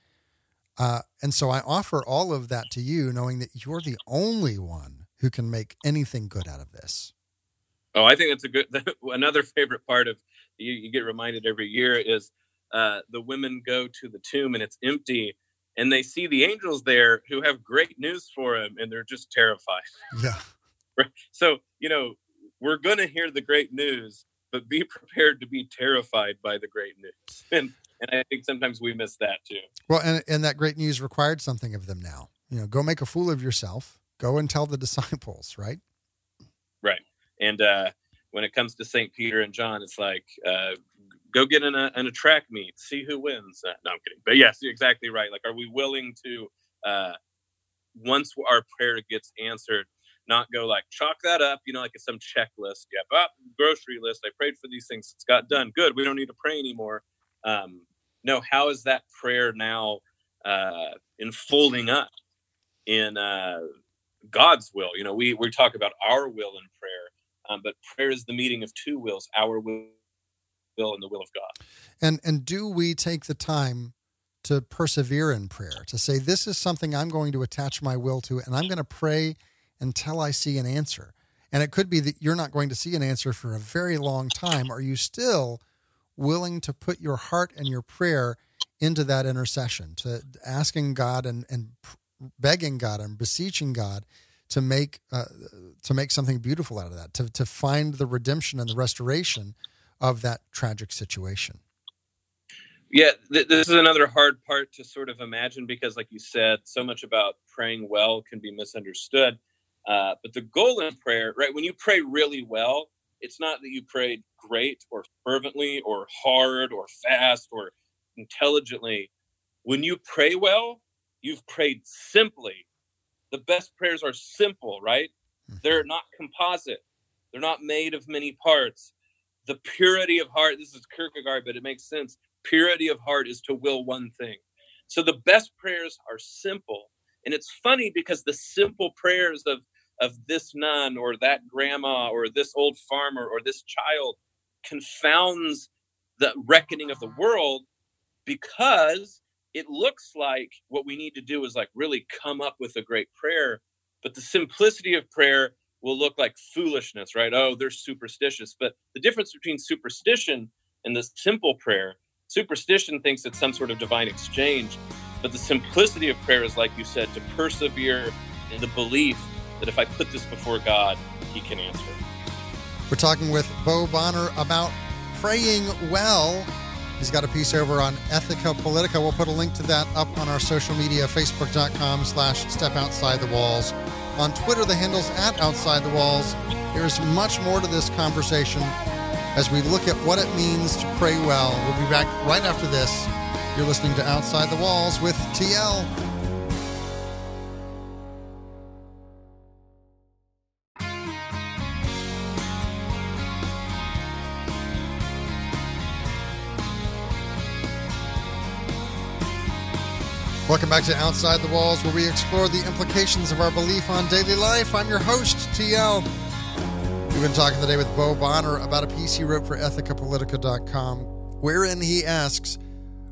Uh, 0.76 1.00
and 1.22 1.32
so 1.32 1.50
I 1.50 1.60
offer 1.60 2.04
all 2.04 2.32
of 2.32 2.48
that 2.48 2.70
to 2.72 2.80
you, 2.80 3.12
knowing 3.12 3.38
that 3.38 3.50
you're 3.64 3.80
the 3.80 3.96
only 4.06 4.58
one 4.58 5.06
who 5.20 5.30
can 5.30 5.50
make 5.50 5.76
anything 5.84 6.26
good 6.28 6.48
out 6.48 6.60
of 6.60 6.72
this. 6.72 7.12
Oh, 7.94 8.04
I 8.04 8.16
think 8.16 8.30
that's 8.30 8.44
a 8.44 8.48
good 8.48 8.66
another 9.04 9.42
favorite 9.42 9.86
part 9.86 10.08
of 10.08 10.16
you, 10.58 10.72
you 10.72 10.90
get 10.90 11.04
reminded 11.04 11.46
every 11.46 11.66
year 11.66 11.94
is 11.94 12.32
uh, 12.72 13.00
the 13.10 13.20
women 13.20 13.62
go 13.64 13.86
to 13.86 14.08
the 14.08 14.18
tomb 14.18 14.54
and 14.54 14.62
it's 14.62 14.78
empty 14.82 15.36
and 15.76 15.92
they 15.92 16.02
see 16.02 16.26
the 16.26 16.44
angels 16.44 16.82
there 16.82 17.22
who 17.28 17.42
have 17.42 17.62
great 17.62 17.98
news 17.98 18.30
for 18.34 18.58
them 18.58 18.74
and 18.78 18.90
they're 18.90 19.04
just 19.04 19.30
terrified. 19.30 19.82
Yeah. 20.22 20.38
so, 21.32 21.58
you 21.80 21.88
know, 21.88 22.14
we're 22.60 22.78
going 22.78 22.98
to 22.98 23.06
hear 23.06 23.30
the 23.30 23.40
great 23.40 23.72
news, 23.72 24.26
but 24.54 24.68
be 24.68 24.84
prepared 24.84 25.40
to 25.40 25.48
be 25.48 25.66
terrified 25.66 26.36
by 26.40 26.58
the 26.58 26.68
great 26.68 26.94
news. 27.02 27.12
And, 27.50 27.72
and 28.00 28.20
I 28.20 28.24
think 28.28 28.44
sometimes 28.44 28.80
we 28.80 28.92
miss 28.94 29.16
that 29.16 29.38
too. 29.48 29.60
Well, 29.88 30.00
and, 30.04 30.22
and 30.26 30.44
that 30.44 30.56
great 30.56 30.76
news 30.76 31.00
required 31.00 31.40
something 31.40 31.74
of 31.74 31.86
them 31.86 32.00
now. 32.00 32.30
You 32.50 32.60
know, 32.60 32.66
go 32.66 32.82
make 32.82 33.00
a 33.00 33.06
fool 33.06 33.30
of 33.30 33.42
yourself. 33.42 33.98
Go 34.18 34.38
and 34.38 34.48
tell 34.48 34.66
the 34.66 34.76
disciples, 34.86 35.56
right? 35.58 35.78
Right. 36.82 37.02
And 37.40 37.60
uh, 37.60 37.90
when 38.32 38.44
it 38.44 38.52
comes 38.52 38.74
to 38.76 38.84
St. 38.84 39.12
Peter 39.12 39.40
and 39.42 39.52
John, 39.52 39.82
it's 39.82 39.98
like, 39.98 40.24
uh, 40.46 40.72
go 41.32 41.46
get 41.46 41.62
in 41.62 41.74
a, 41.74 41.90
in 41.96 42.06
a 42.06 42.10
track 42.10 42.44
meet, 42.50 42.78
see 42.78 43.04
who 43.04 43.18
wins. 43.18 43.62
Uh, 43.66 43.72
no, 43.84 43.92
I'm 43.92 43.98
kidding. 44.04 44.22
But 44.24 44.36
yes, 44.36 44.58
you're 44.60 44.72
exactly 44.72 45.10
right. 45.10 45.30
Like, 45.30 45.42
are 45.44 45.54
we 45.54 45.68
willing 45.72 46.14
to, 46.24 46.48
uh, 46.84 47.12
once 47.96 48.34
our 48.50 48.62
prayer 48.76 49.00
gets 49.08 49.32
answered, 49.44 49.86
not 50.28 50.46
go 50.52 50.66
like 50.66 50.84
chalk 50.90 51.16
that 51.22 51.40
up, 51.40 51.60
you 51.66 51.72
know, 51.72 51.80
like 51.80 51.92
it's 51.94 52.04
some 52.04 52.18
checklist. 52.18 52.87
Yeah, 52.92 53.02
but 53.10 53.30
grocery 53.58 53.98
list. 54.00 54.20
I 54.24 54.30
prayed 54.38 54.54
for 54.60 54.68
these 54.68 54.87
things. 54.88 55.12
It's 55.14 55.24
got 55.24 55.48
done. 55.48 55.72
Good. 55.74 55.96
We 55.96 56.04
don't 56.04 56.16
need 56.16 56.26
to 56.28 56.34
pray 56.38 56.58
anymore. 56.58 57.02
Um, 57.44 57.82
no, 58.22 58.40
how 58.48 58.70
is 58.70 58.82
that 58.84 59.02
prayer 59.20 59.52
now 59.52 60.00
uh, 60.44 60.92
unfolding 61.18 61.88
up 61.90 62.10
in 62.87 63.16
uh, 63.16 63.60
God's 64.30 64.70
will? 64.74 64.90
You 64.96 65.04
know, 65.04 65.14
we 65.14 65.34
we 65.34 65.50
talk 65.50 65.74
about 65.74 65.92
our 66.06 66.28
will 66.28 66.52
in 66.52 66.66
prayer, 66.80 67.10
um, 67.50 67.60
but 67.62 67.74
prayer 67.94 68.10
is 68.10 68.24
the 68.24 68.34
meeting 68.34 68.62
of 68.62 68.72
two 68.74 68.98
wills, 68.98 69.28
our 69.37 69.60
will 69.60 69.87
will 70.78 70.94
and 70.94 71.02
the 71.02 71.08
will 71.08 71.20
of 71.20 71.28
God. 71.34 71.66
And 72.00 72.20
and 72.24 72.44
do 72.44 72.68
we 72.68 72.94
take 72.94 73.26
the 73.26 73.34
time 73.34 73.92
to 74.44 74.60
persevere 74.60 75.32
in 75.32 75.48
prayer, 75.48 75.84
to 75.87 75.98
say, 75.98 76.18
this 76.18 76.46
is 76.46 76.58
something 76.58 76.94
I'm 76.94 77.08
going 77.08 77.32
to 77.32 77.42
attach 77.42 77.80
my 77.80 77.96
will 77.96 78.20
to, 78.22 78.40
and 78.40 78.54
I'm 78.54 78.68
going 78.68 78.76
to 78.76 78.84
pray 78.84 79.37
until 79.80 80.20
I 80.20 80.30
see 80.30 80.58
an 80.58 80.66
answer. 80.66 81.14
And 81.52 81.62
it 81.62 81.70
could 81.70 81.88
be 81.88 82.00
that 82.00 82.20
you're 82.20 82.34
not 82.34 82.50
going 82.50 82.68
to 82.68 82.74
see 82.74 82.94
an 82.94 83.02
answer 83.02 83.32
for 83.32 83.54
a 83.54 83.60
very 83.60 83.96
long 83.96 84.28
time. 84.28 84.70
Are 84.70 84.80
you 84.80 84.96
still 84.96 85.60
willing 86.16 86.60
to 86.62 86.72
put 86.72 87.00
your 87.00 87.16
heart 87.16 87.52
and 87.56 87.68
your 87.68 87.82
prayer 87.82 88.37
into 88.81 89.04
that 89.04 89.27
intercession, 89.27 89.94
to 89.96 90.22
asking 90.44 90.94
God 90.94 91.27
and, 91.27 91.44
and 91.48 91.70
begging 92.38 92.79
God 92.79 93.00
and 93.00 93.16
beseeching 93.16 93.72
God 93.72 94.04
to 94.50 94.60
make 94.60 95.00
uh, 95.10 95.25
to 95.83 95.94
make 95.94 96.10
something 96.10 96.38
beautiful 96.38 96.79
out 96.79 96.88
of 96.88 96.96
that, 96.96 97.14
to 97.14 97.29
to 97.31 97.46
find 97.46 97.94
the 97.94 98.06
redemption 98.06 98.60
and 98.60 98.68
the 98.68 98.77
restoration 98.77 99.54
of 100.00 100.22
that 100.22 100.40
tragic 100.52 100.92
situation. 100.92 101.60
Yeah, 102.90 103.10
th- 103.33 103.48
this 103.48 103.68
is 103.68 103.75
another 103.75 104.06
hard 104.06 104.44
part 104.44 104.72
to 104.75 104.85
sort 104.85 105.08
of 105.08 105.20
imagine 105.20 105.66
because, 105.66 105.96
like 105.96 106.08
you 106.10 106.18
said, 106.18 106.60
so 106.64 106.85
much 106.85 107.02
about 107.02 107.37
praying 107.52 107.88
well 107.88 108.22
can 108.22 108.38
be 108.38 108.52
misunderstood. 108.52 109.38
Uh, 109.87 110.14
but 110.22 110.32
the 110.32 110.40
goal 110.40 110.80
in 110.80 110.94
prayer, 110.96 111.35
right, 111.37 111.54
when 111.54 111.64
you 111.64 111.74
pray 111.74 112.00
really 112.00 112.42
well, 112.42 112.88
it's 113.20 113.40
not 113.40 113.60
that 113.60 113.68
you 113.68 113.82
prayed 113.82 114.22
great 114.38 114.85
or 114.90 115.04
fervently 115.24 115.80
or 115.85 116.06
hard 116.24 116.72
or 116.72 116.87
fast 117.06 117.48
or 117.52 117.72
intelligently. 118.16 119.10
When 119.62 119.82
you 119.82 119.96
pray 120.04 120.35
well, 120.35 120.80
you've 121.22 121.46
prayed 121.46 121.80
simply 121.85 122.66
the 123.35 123.38
best 123.38 123.76
prayers 123.76 124.04
are 124.04 124.12
simple, 124.12 124.80
right? 124.80 125.10
Mm-hmm. 125.50 125.58
They're 125.64 125.85
not 125.85 126.04
composite. 126.16 126.85
They're 127.32 127.40
not 127.40 127.64
made 127.64 127.92
of 127.92 128.06
many 128.06 128.38
parts. 128.40 128.92
The 129.48 129.56
purity 129.56 130.20
of 130.20 130.28
heart, 130.28 130.54
this 130.58 130.72
is 130.72 130.87
Kierkegaard, 130.87 131.42
but 131.44 131.56
it 131.56 131.64
makes 131.64 131.88
sense. 131.88 132.16
Purity 132.44 132.88
of 132.88 133.00
heart 133.00 133.26
is 133.26 133.40
to 133.42 133.54
will 133.54 133.85
one 133.85 134.12
thing. 134.18 134.37
So 134.87 135.02
the 135.02 135.20
best 135.24 135.50
prayers 135.58 135.98
are 136.08 136.18
simple. 136.18 136.85
And 137.24 137.35
it's 137.35 137.50
funny 137.60 137.90
because 137.92 138.22
the 138.22 138.32
simple 138.32 138.92
prayers 138.96 139.42
of, 139.48 139.58
of 140.00 140.14
this 140.28 140.52
nun 140.54 140.96
or 140.98 141.16
that 141.18 141.48
grandma 141.48 142.08
or 142.10 142.28
this 142.28 142.52
old 142.56 142.78
farmer 142.88 143.26
or 143.26 143.40
this 143.44 143.62
child, 143.62 144.16
confounds 144.66 145.70
the 146.18 146.32
reckoning 146.46 146.90
of 146.90 147.00
the 147.00 147.12
world 147.18 147.62
because 148.26 149.22
it 149.54 149.68
looks 149.70 150.12
like 150.16 150.52
what 150.68 150.86
we 150.86 150.96
need 150.96 151.14
to 151.16 151.22
do 151.22 151.44
is 151.46 151.56
like 151.56 151.70
really 151.76 152.06
come 152.24 152.42
up 152.42 152.56
with 152.60 152.76
a 152.76 152.82
great 152.82 153.08
prayer 153.16 153.62
but 154.04 154.14
the 154.16 154.22
simplicity 154.22 154.94
of 154.96 155.10
prayer 155.12 155.52
will 155.84 155.98
look 155.98 156.14
like 156.18 156.36
foolishness 156.54 157.16
right? 157.16 157.34
Oh 157.34 157.56
they're 157.56 157.70
superstitious. 157.70 158.56
But 158.60 158.74
the 158.94 159.02
difference 159.02 159.32
between 159.34 159.58
superstition 159.58 160.50
and 160.86 160.96
the 160.96 161.04
simple 161.16 161.56
prayer 161.56 161.96
superstition 162.28 163.00
thinks 163.02 163.26
it's 163.26 163.40
some 163.40 163.54
sort 163.54 163.72
of 163.72 163.80
divine 163.80 164.08
exchange 164.08 164.78
but 165.22 165.32
the 165.32 165.38
simplicity 165.38 166.10
of 166.10 166.18
prayer 166.22 166.44
is 166.44 166.56
like 166.58 166.72
you 166.78 166.84
said 166.84 167.12
to 167.14 167.22
persevere 167.36 168.12
in 168.54 168.62
the 168.62 168.68
belief 168.68 169.18
that 169.61 169.69
if 169.69 169.79
i 169.79 169.85
put 169.85 170.11
this 170.11 170.25
before 170.27 170.59
god 170.59 170.98
he 171.33 171.40
can 171.40 171.59
answer 171.59 171.83
we're 172.90 172.96
talking 172.96 173.31
with 173.31 173.50
bo 173.65 173.87
bonner 173.87 174.29
about 174.37 174.71
praying 175.21 175.65
well 175.90 176.44
He's 176.98 177.11
got 177.11 177.25
a 177.25 177.29
piece 177.29 177.55
over 177.55 177.81
on 177.81 177.94
Ethika 178.11 178.55
Politika. 178.55 179.00
We'll 179.00 179.13
put 179.13 179.29
a 179.29 179.33
link 179.33 179.52
to 179.55 179.63
that 179.65 179.87
up 179.96 180.09
on 180.17 180.29
our 180.29 180.40
social 180.40 180.75
media, 180.77 181.05
facebook.com 181.05 182.05
slash 182.05 182.50
step 182.50 182.77
outside 182.77 183.21
the 183.21 183.27
walls. 183.27 183.73
On 184.17 184.33
Twitter, 184.33 184.65
the 184.65 184.75
handle's 184.75 185.11
at 185.11 185.38
outside 185.40 185.83
the 185.83 185.90
walls. 185.90 186.35
There's 186.73 187.00
much 187.07 187.40
more 187.42 187.61
to 187.61 187.67
this 187.67 187.90
conversation 187.90 188.63
as 189.37 189.50
we 189.50 189.61
look 189.63 189.88
at 189.88 189.96
what 190.07 190.19
it 190.19 190.35
means 190.37 190.77
to 190.77 190.87
pray 190.96 191.19
well. 191.19 191.50
We'll 191.67 191.85
be 191.85 191.90
back 191.90 192.07
right 192.25 192.42
after 192.42 192.67
this. 192.69 193.07
You're 193.57 193.67
listening 193.67 193.94
to 193.96 194.09
Outside 194.09 194.48
the 194.48 194.63
Walls 194.63 195.00
with 195.00 195.17
TL. 195.35 195.85
Welcome 210.55 210.71
back 210.71 210.85
to 210.85 210.96
Outside 210.96 211.40
the 211.40 211.52
Walls, 211.52 211.83
where 211.83 211.92
we 211.92 212.09
explore 212.09 212.48
the 212.48 212.65
implications 212.65 213.33
of 213.33 213.40
our 213.40 213.50
belief 213.50 213.90
on 213.90 214.07
daily 214.07 214.37
life. 214.37 214.73
I'm 214.73 214.88
your 214.88 215.00
host, 215.00 215.37
TL. 215.48 216.00
We've 217.11 217.23
been 217.23 217.33
talking 217.33 217.61
today 217.61 217.77
with 217.77 217.88
Bo 217.96 218.15
Bonner 218.15 218.59
about 218.59 218.85
a 218.85 218.87
piece 218.87 219.17
he 219.17 219.25
wrote 219.25 219.48
for 219.48 219.57
ethikapolitika.com, 219.57 220.98
wherein 221.40 221.81
he 221.81 222.05
asks, 222.05 222.57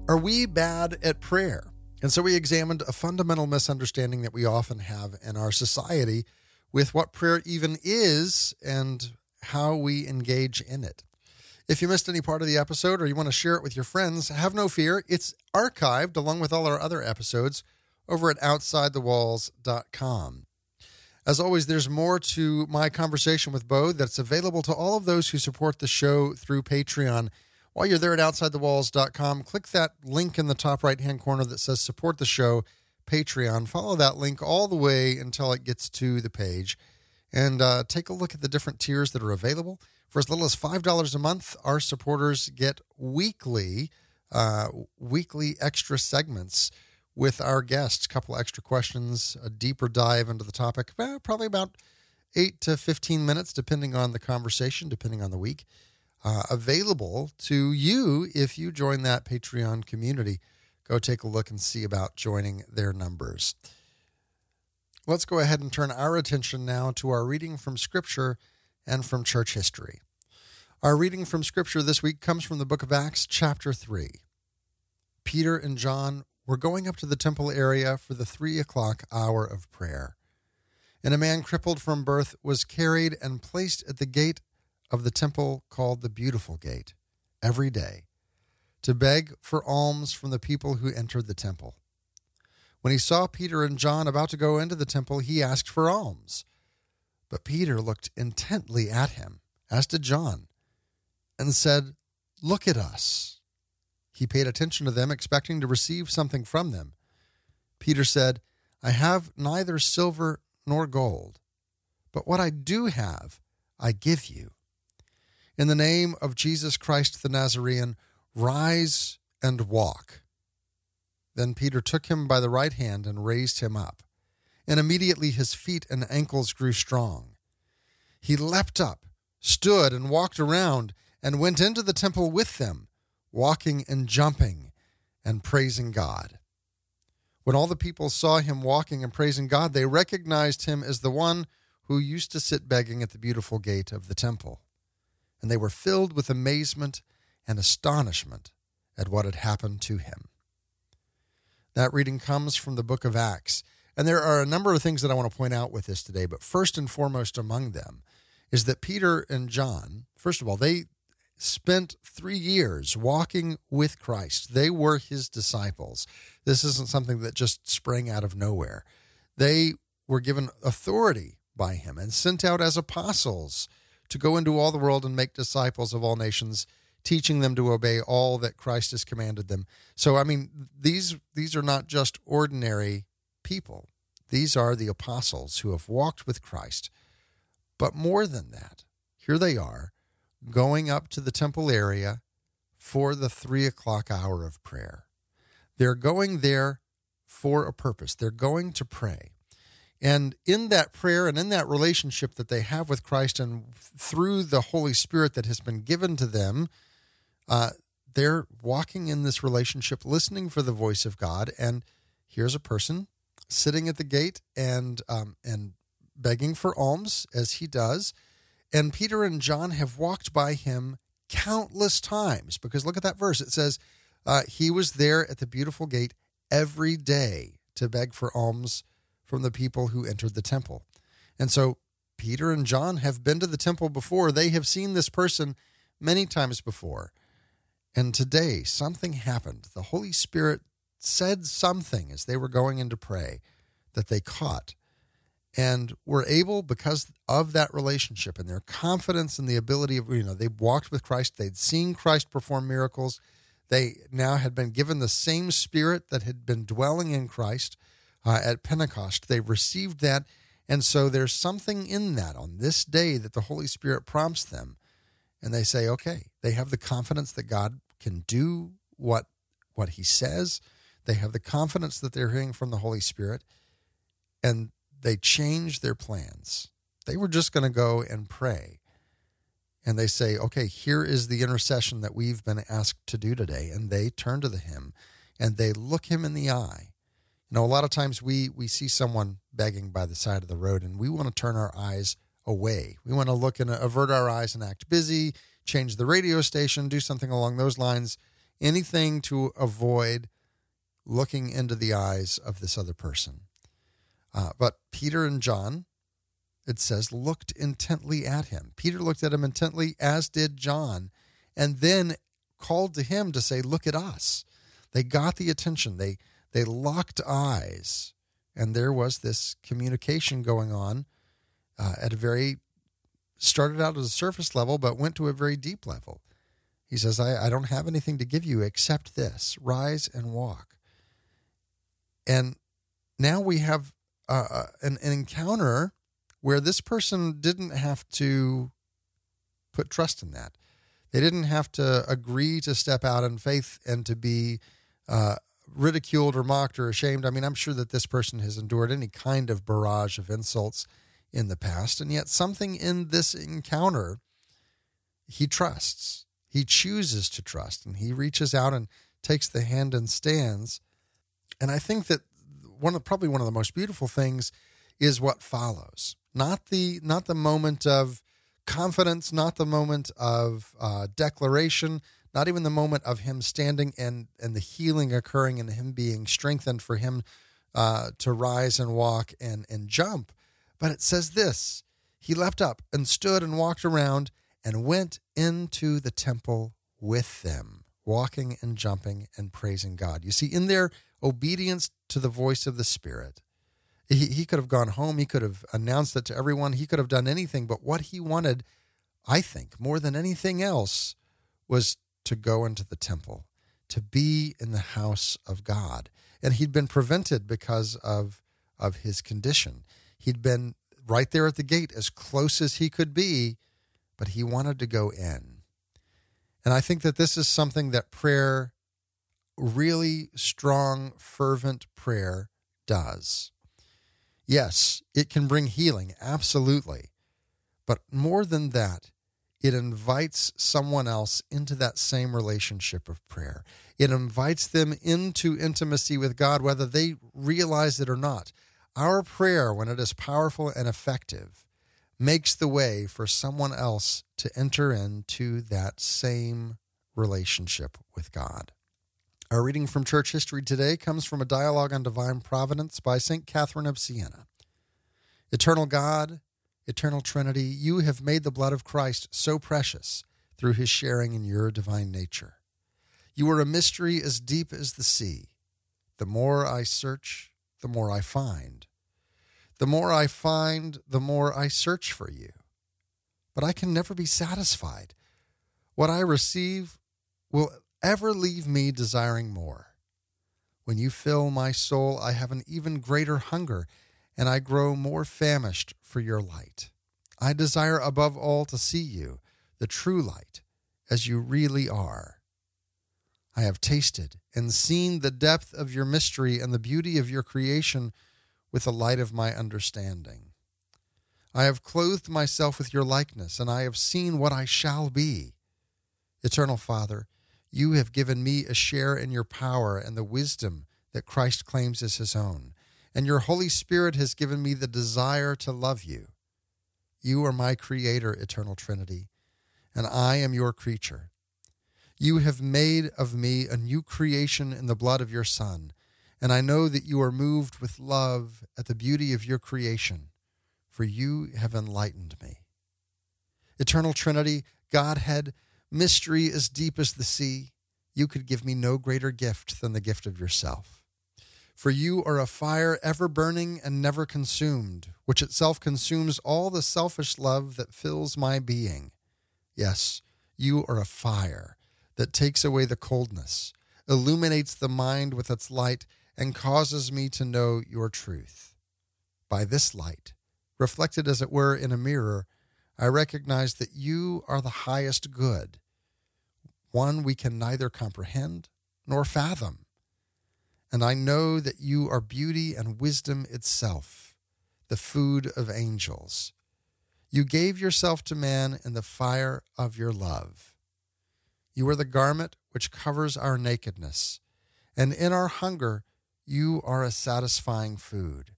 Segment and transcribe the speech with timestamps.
[0.07, 1.64] Are we bad at prayer?
[2.01, 6.24] And so we examined a fundamental misunderstanding that we often have in our society
[6.70, 9.11] with what prayer even is and
[9.43, 11.03] how we engage in it.
[11.72, 13.74] If you missed any part of the episode or you want to share it with
[13.74, 15.02] your friends, have no fear.
[15.08, 17.64] It's archived along with all our other episodes
[18.06, 20.46] over at OutsideTheWalls.com.
[21.26, 25.30] As always, there's more to my conversation with Bo that's available to all of those
[25.30, 27.30] who support the show through Patreon.
[27.72, 31.56] While you're there at OutsideTheWalls.com, click that link in the top right hand corner that
[31.56, 32.64] says Support the Show
[33.06, 33.66] Patreon.
[33.66, 36.76] Follow that link all the way until it gets to the page
[37.32, 39.80] and uh, take a look at the different tiers that are available.
[40.12, 43.90] For as little as $5 a month, our supporters get weekly,
[44.30, 46.70] uh, weekly extra segments
[47.16, 51.46] with our guests, a couple extra questions, a deeper dive into the topic, eh, probably
[51.46, 51.78] about
[52.36, 55.64] 8 to 15 minutes, depending on the conversation, depending on the week.
[56.22, 60.40] Uh, available to you if you join that Patreon community.
[60.86, 63.54] Go take a look and see about joining their numbers.
[65.06, 68.36] Let's go ahead and turn our attention now to our reading from Scripture
[68.86, 70.00] and from church history.
[70.82, 74.10] Our reading from Scripture this week comes from the book of Acts, chapter 3.
[75.24, 79.44] Peter and John were going up to the temple area for the three o'clock hour
[79.44, 80.16] of prayer.
[81.04, 84.40] And a man crippled from birth was carried and placed at the gate
[84.90, 86.94] of the temple called the Beautiful Gate
[87.42, 88.02] every day
[88.82, 91.76] to beg for alms from the people who entered the temple.
[92.80, 95.88] When he saw Peter and John about to go into the temple, he asked for
[95.88, 96.44] alms.
[97.32, 100.48] But Peter looked intently at him, as did John,
[101.38, 101.94] and said,
[102.42, 103.40] Look at us.
[104.12, 106.92] He paid attention to them, expecting to receive something from them.
[107.78, 108.42] Peter said,
[108.82, 111.40] I have neither silver nor gold,
[112.12, 113.40] but what I do have,
[113.80, 114.50] I give you.
[115.56, 117.96] In the name of Jesus Christ the Nazarene,
[118.34, 120.20] rise and walk.
[121.34, 124.02] Then Peter took him by the right hand and raised him up
[124.66, 127.36] and immediately his feet and ankles grew strong.
[128.20, 129.04] He leapt up,
[129.40, 132.88] stood, and walked around, and went into the temple with them,
[133.32, 134.72] walking and jumping
[135.24, 136.38] and praising God.
[137.44, 141.10] When all the people saw him walking and praising God, they recognized him as the
[141.10, 141.46] one
[141.84, 144.60] who used to sit begging at the beautiful gate of the temple.
[145.40, 147.02] And they were filled with amazement
[147.46, 148.52] and astonishment
[148.96, 150.28] at what had happened to him.
[151.74, 153.64] That reading comes from the book of Acts.
[153.97, 156.03] And there are a number of things that I want to point out with this
[156.03, 158.03] today, but first and foremost among them
[158.51, 160.84] is that Peter and John, first of all, they
[161.36, 164.55] spent three years walking with Christ.
[164.55, 166.07] They were his disciples.
[166.45, 168.84] This isn't something that just sprang out of nowhere.
[169.36, 169.72] They
[170.07, 173.68] were given authority by him and sent out as apostles
[174.09, 176.66] to go into all the world and make disciples of all nations
[177.05, 179.66] teaching them to obey all that Christ has commanded them.
[179.97, 183.05] So I mean these these are not just ordinary
[183.53, 183.88] people.
[184.30, 186.90] These are the apostles who have walked with Christ.
[187.76, 188.84] But more than that,
[189.14, 189.92] here they are
[190.48, 192.22] going up to the temple area
[192.78, 195.05] for the three o'clock hour of prayer.
[195.76, 196.80] They're going there
[197.26, 199.32] for a purpose, they're going to pray.
[200.00, 204.44] And in that prayer and in that relationship that they have with Christ and through
[204.44, 206.68] the Holy Spirit that has been given to them,
[207.48, 207.70] uh,
[208.14, 211.50] they're walking in this relationship, listening for the voice of God.
[211.59, 211.82] And
[212.26, 213.07] here's a person
[213.53, 215.72] sitting at the gate and um, and
[216.16, 218.12] begging for alms as he does.
[218.72, 220.96] And Peter and John have walked by him
[221.28, 223.40] countless times because look at that verse.
[223.40, 223.78] It says,
[224.24, 226.14] uh, He was there at the beautiful gate
[226.50, 228.84] every day to beg for alms
[229.24, 230.84] from the people who entered the temple.
[231.38, 231.78] And so
[232.18, 234.30] Peter and John have been to the temple before.
[234.30, 235.57] They have seen this person
[236.00, 237.12] many times before.
[237.94, 239.68] And today, something happened.
[239.74, 240.61] The Holy Spirit
[241.05, 243.40] said something as they were going in to pray
[243.94, 244.74] that they caught
[245.57, 250.22] and were able because of that relationship and their confidence in the ability of you
[250.22, 253.20] know they walked with Christ they'd seen Christ perform miracles
[253.68, 257.78] they now had been given the same spirit that had been dwelling in Christ
[258.22, 259.28] uh, at Pentecost.
[259.28, 260.24] They received that
[260.68, 264.76] and so there's something in that on this day that the Holy Spirit prompts them
[265.42, 266.26] and they say okay.
[266.42, 269.26] They have the confidence that God can do what
[269.74, 270.61] what he says
[271.05, 273.42] they have the confidence that they're hearing from the Holy Spirit
[274.42, 276.68] and they change their plans.
[277.07, 278.78] They were just going to go and pray.
[279.84, 283.70] And they say, okay, here is the intercession that we've been asked to do today.
[283.72, 284.92] And they turn to the him
[285.40, 286.90] and they look him in the eye.
[287.50, 290.48] You know, a lot of times we, we see someone begging by the side of
[290.48, 292.96] the road and we want to turn our eyes away.
[293.05, 295.34] We want to look and avert our eyes and act busy,
[295.64, 298.18] change the radio station, do something along those lines,
[298.61, 300.28] anything to avoid
[301.05, 303.40] looking into the eyes of this other person.
[304.34, 305.84] Uh, but Peter and John,
[306.66, 308.72] it says, looked intently at him.
[308.76, 311.11] Peter looked at him intently, as did John,
[311.57, 312.14] and then
[312.59, 314.44] called to him to say, Look at us.
[314.92, 315.96] They got the attention.
[315.96, 316.18] They
[316.53, 318.12] they locked eyes,
[318.55, 321.07] and there was this communication going on
[321.78, 322.59] uh, at a very
[323.38, 326.20] started out at a surface level, but went to a very deep level.
[326.86, 330.74] He says, I, I don't have anything to give you except this rise and walk.
[332.26, 332.56] And
[333.18, 333.92] now we have
[334.28, 335.92] uh, an, an encounter
[336.40, 338.72] where this person didn't have to
[339.72, 340.52] put trust in that.
[341.12, 344.60] They didn't have to agree to step out in faith and to be
[345.08, 345.36] uh,
[345.74, 347.26] ridiculed or mocked or ashamed.
[347.26, 350.86] I mean, I'm sure that this person has endured any kind of barrage of insults
[351.32, 354.18] in the past, and yet something in this encounter
[355.26, 356.26] he trusts.
[356.48, 358.88] He chooses to trust, and he reaches out and
[359.22, 360.80] takes the hand and stands.
[361.62, 362.22] And I think that
[362.80, 364.50] one of probably one of the most beautiful things
[364.98, 366.16] is what follows.
[366.34, 368.20] Not the not the moment of
[368.66, 372.02] confidence, not the moment of uh, declaration,
[372.34, 376.26] not even the moment of him standing and and the healing occurring and him being
[376.26, 377.22] strengthened for him
[377.76, 380.32] uh, to rise and walk and and jump.
[380.80, 381.84] But it says this:
[382.18, 384.32] He leapt up and stood and walked around
[384.64, 390.24] and went into the temple with them, walking and jumping and praising God.
[390.24, 390.90] You see, in their
[391.22, 393.40] obedience to the voice of the Spirit.
[394.09, 395.18] He, he could have gone home.
[395.18, 396.74] He could have announced it to everyone.
[396.74, 397.66] He could have done anything.
[397.66, 398.64] But what he wanted,
[399.26, 401.14] I think, more than anything else,
[401.68, 403.46] was to go into the temple,
[403.88, 406.11] to be in the house of God.
[406.42, 408.42] And he'd been prevented because of,
[408.78, 409.84] of his condition.
[410.18, 410.74] He'd been
[411.07, 413.57] right there at the gate, as close as he could be,
[414.16, 415.51] but he wanted to go in.
[416.64, 418.72] And I think that this is something that prayer
[419.56, 422.48] really strong, fervent prayer
[422.86, 423.50] does.
[424.46, 427.10] Yes, it can bring healing, absolutely.
[427.86, 429.10] But more than that,
[429.62, 433.64] it invites someone else into that same relationship of prayer.
[433.98, 438.52] It invites them into intimacy with God, whether they realize it or not.
[438.96, 441.64] Our prayer, when it is powerful and effective,
[442.18, 446.78] makes the way for someone else to enter into that same
[447.14, 448.72] relationship with God.
[449.50, 453.46] Our reading from church history today comes from a dialogue on divine providence by St.
[453.46, 454.46] Catherine of Siena.
[455.50, 456.40] Eternal God,
[456.86, 460.24] eternal Trinity, you have made the blood of Christ so precious
[460.56, 462.54] through his sharing in your divine nature.
[463.34, 465.50] You are a mystery as deep as the sea.
[466.18, 468.86] The more I search, the more I find.
[469.82, 472.50] The more I find, the more I search for you.
[473.52, 475.12] But I can never be satisfied.
[475.96, 477.00] What I receive
[477.50, 477.68] will
[478.00, 479.96] ever leave me desiring more.
[480.84, 483.88] When you fill my soul, I have an even greater hunger,
[484.36, 486.90] and I grow more famished for your light.
[487.40, 489.40] I desire above all to see you,
[489.80, 490.60] the true light,
[491.10, 492.36] as you really are.
[493.56, 497.42] I have tasted and seen the depth of your mystery and the beauty of your
[497.42, 498.12] creation
[498.72, 500.46] with the light of my understanding.
[501.54, 505.52] I have clothed myself with your likeness, and I have seen what I shall be.
[506.42, 507.26] Eternal Father,
[507.70, 512.02] you have given me a share in your power and the wisdom that Christ claims
[512.02, 512.72] as his own.
[513.14, 516.28] And your Holy Spirit has given me the desire to love you.
[517.20, 519.28] You are my Creator, Eternal Trinity.
[519.94, 521.30] and I am your creature.
[522.18, 525.92] You have made of me a new creation in the blood of your Son,
[526.43, 530.30] and I know that you are moved with love at the beauty of your creation,
[530.90, 532.59] for you have enlightened me.
[533.78, 535.55] Eternal Trinity, Godhead,
[535.90, 537.70] mystery as deep as the sea,
[538.12, 541.05] you could give me no greater gift than the gift of yourself.
[541.76, 546.82] For you are a fire ever burning and never consumed, which itself consumes all the
[546.82, 549.12] selfish love that fills my being.
[549.76, 550.22] Yes,
[550.57, 551.76] you are a fire
[552.16, 553.72] that takes away the coldness,
[554.09, 556.05] illuminates the mind with its light,
[556.43, 558.74] and causes me to know your truth.
[559.49, 560.34] By this light,
[560.78, 562.47] reflected as it were in a mirror,
[562.99, 565.78] I recognize that you are the highest good,
[566.90, 568.68] one we can neither comprehend
[569.07, 569.86] nor fathom
[570.93, 574.34] and I know that you are beauty and wisdom itself,
[574.88, 576.53] the food of angels.
[577.30, 580.74] You gave yourself to man in the fire of your love.
[581.74, 584.40] You are the garment which covers our nakedness,
[584.95, 586.05] and in our hunger
[586.45, 588.53] you are a satisfying food.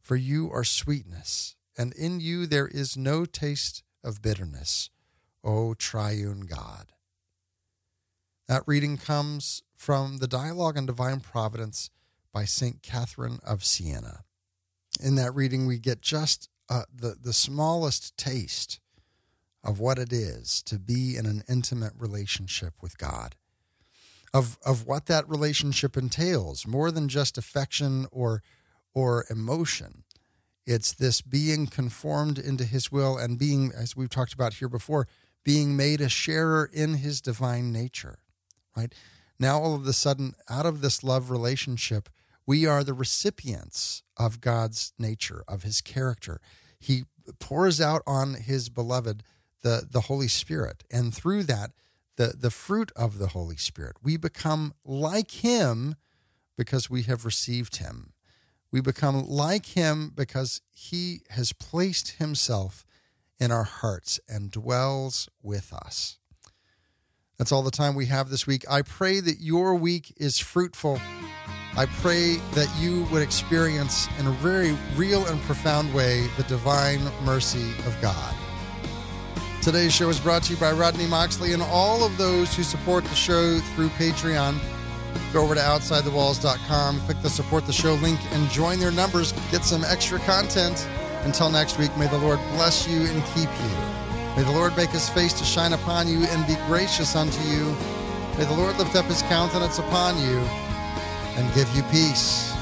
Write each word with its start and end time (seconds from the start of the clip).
For 0.00 0.16
you 0.16 0.50
are 0.52 0.64
sweetness, 0.64 1.56
and 1.76 1.92
in 1.94 2.20
you 2.20 2.46
there 2.46 2.68
is 2.68 2.96
no 2.96 3.24
taste 3.24 3.82
of 4.04 4.22
bitterness, 4.22 4.90
O 5.42 5.74
triune 5.74 6.42
God. 6.42 6.92
That 8.46 8.62
reading 8.66 8.96
comes 8.96 9.62
from 9.74 10.18
the 10.18 10.28
Dialogue 10.28 10.78
on 10.78 10.86
Divine 10.86 11.20
Providence 11.20 11.90
by 12.32 12.44
St. 12.44 12.82
Catherine 12.82 13.40
of 13.44 13.64
Siena. 13.64 14.22
In 15.02 15.16
that 15.16 15.34
reading, 15.34 15.66
we 15.66 15.78
get 15.78 16.00
just 16.00 16.48
uh, 16.68 16.82
the, 16.94 17.16
the 17.20 17.32
smallest 17.32 18.16
taste 18.16 18.78
of 19.64 19.80
what 19.80 19.98
it 19.98 20.12
is 20.12 20.62
to 20.62 20.78
be 20.78 21.16
in 21.16 21.26
an 21.26 21.42
intimate 21.48 21.94
relationship 21.98 22.74
with 22.80 22.98
God, 22.98 23.34
of, 24.34 24.58
of 24.64 24.86
what 24.86 25.06
that 25.06 25.28
relationship 25.28 25.96
entails, 25.96 26.66
more 26.66 26.90
than 26.90 27.08
just 27.08 27.38
affection 27.38 28.06
or, 28.10 28.42
or 28.94 29.24
emotion. 29.30 30.04
It's 30.66 30.92
this 30.92 31.20
being 31.20 31.66
conformed 31.68 32.38
into 32.38 32.64
his 32.64 32.90
will 32.90 33.16
and 33.16 33.38
being, 33.38 33.72
as 33.74 33.96
we've 33.96 34.10
talked 34.10 34.32
about 34.32 34.54
here 34.54 34.68
before, 34.68 35.06
being 35.44 35.76
made 35.76 36.00
a 36.00 36.08
sharer 36.08 36.68
in 36.72 36.94
his 36.94 37.20
divine 37.20 37.72
nature 37.72 38.18
right? 38.76 38.94
Now, 39.38 39.58
all 39.58 39.74
of 39.74 39.86
a 39.86 39.92
sudden, 39.92 40.34
out 40.48 40.66
of 40.66 40.80
this 40.80 41.02
love 41.02 41.30
relationship, 41.30 42.08
we 42.46 42.66
are 42.66 42.84
the 42.84 42.94
recipients 42.94 44.02
of 44.16 44.40
God's 44.40 44.92
nature, 44.98 45.42
of 45.48 45.62
his 45.62 45.80
character. 45.80 46.40
He 46.78 47.04
pours 47.40 47.80
out 47.80 48.02
on 48.06 48.34
his 48.34 48.68
beloved 48.68 49.22
the, 49.62 49.86
the 49.90 50.02
Holy 50.02 50.28
Spirit. 50.28 50.84
And 50.90 51.12
through 51.12 51.44
that, 51.44 51.72
the, 52.16 52.34
the 52.38 52.50
fruit 52.50 52.92
of 52.96 53.18
the 53.18 53.28
Holy 53.28 53.56
Spirit, 53.56 53.96
we 54.02 54.16
become 54.16 54.74
like 54.84 55.30
him 55.30 55.94
because 56.56 56.90
we 56.90 57.02
have 57.02 57.24
received 57.24 57.76
him. 57.76 58.12
We 58.72 58.80
become 58.80 59.22
like 59.26 59.66
him 59.66 60.12
because 60.14 60.60
he 60.72 61.20
has 61.30 61.52
placed 61.52 62.12
himself 62.12 62.84
in 63.38 63.52
our 63.52 63.64
hearts 63.64 64.18
and 64.28 64.50
dwells 64.50 65.28
with 65.42 65.72
us. 65.72 66.18
That's 67.38 67.52
all 67.52 67.62
the 67.62 67.70
time 67.70 67.94
we 67.94 68.06
have 68.06 68.30
this 68.30 68.46
week. 68.46 68.64
I 68.70 68.82
pray 68.82 69.20
that 69.20 69.40
your 69.40 69.74
week 69.74 70.14
is 70.16 70.38
fruitful. 70.38 70.98
I 71.76 71.84
pray 71.86 72.36
that 72.54 72.74
you 72.80 73.04
would 73.12 73.22
experience 73.22 74.08
in 74.18 74.26
a 74.26 74.30
very 74.30 74.74
real 74.96 75.26
and 75.26 75.38
profound 75.42 75.92
way 75.92 76.26
the 76.38 76.44
divine 76.44 77.02
mercy 77.24 77.70
of 77.86 77.96
God. 78.00 78.34
Today's 79.66 79.92
show 79.92 80.08
is 80.08 80.20
brought 80.20 80.44
to 80.44 80.52
you 80.52 80.60
by 80.60 80.70
Rodney 80.70 81.08
Moxley 81.08 81.52
and 81.52 81.60
all 81.60 82.04
of 82.04 82.16
those 82.16 82.54
who 82.54 82.62
support 82.62 83.02
the 83.02 83.16
show 83.16 83.58
through 83.74 83.88
Patreon. 83.88 84.60
Go 85.32 85.42
over 85.42 85.56
to 85.56 85.60
OutsideTheWalls.com, 85.60 87.00
click 87.00 87.20
the 87.20 87.28
support 87.28 87.66
the 87.66 87.72
show 87.72 87.94
link, 87.94 88.20
and 88.32 88.48
join 88.50 88.78
their 88.78 88.92
numbers. 88.92 89.32
Get 89.50 89.64
some 89.64 89.82
extra 89.84 90.20
content. 90.20 90.86
Until 91.24 91.50
next 91.50 91.80
week, 91.80 91.90
may 91.96 92.06
the 92.06 92.16
Lord 92.16 92.38
bless 92.52 92.86
you 92.86 93.06
and 93.06 93.24
keep 93.34 93.50
you. 93.60 94.36
May 94.36 94.44
the 94.44 94.52
Lord 94.52 94.76
make 94.76 94.90
his 94.90 95.08
face 95.08 95.32
to 95.32 95.44
shine 95.44 95.72
upon 95.72 96.06
you 96.06 96.20
and 96.26 96.46
be 96.46 96.54
gracious 96.68 97.16
unto 97.16 97.42
you. 97.48 97.76
May 98.38 98.44
the 98.44 98.54
Lord 98.54 98.78
lift 98.78 98.94
up 98.94 99.06
his 99.06 99.22
countenance 99.22 99.80
upon 99.80 100.16
you 100.22 100.38
and 101.34 101.52
give 101.56 101.68
you 101.74 101.82
peace. 101.90 102.55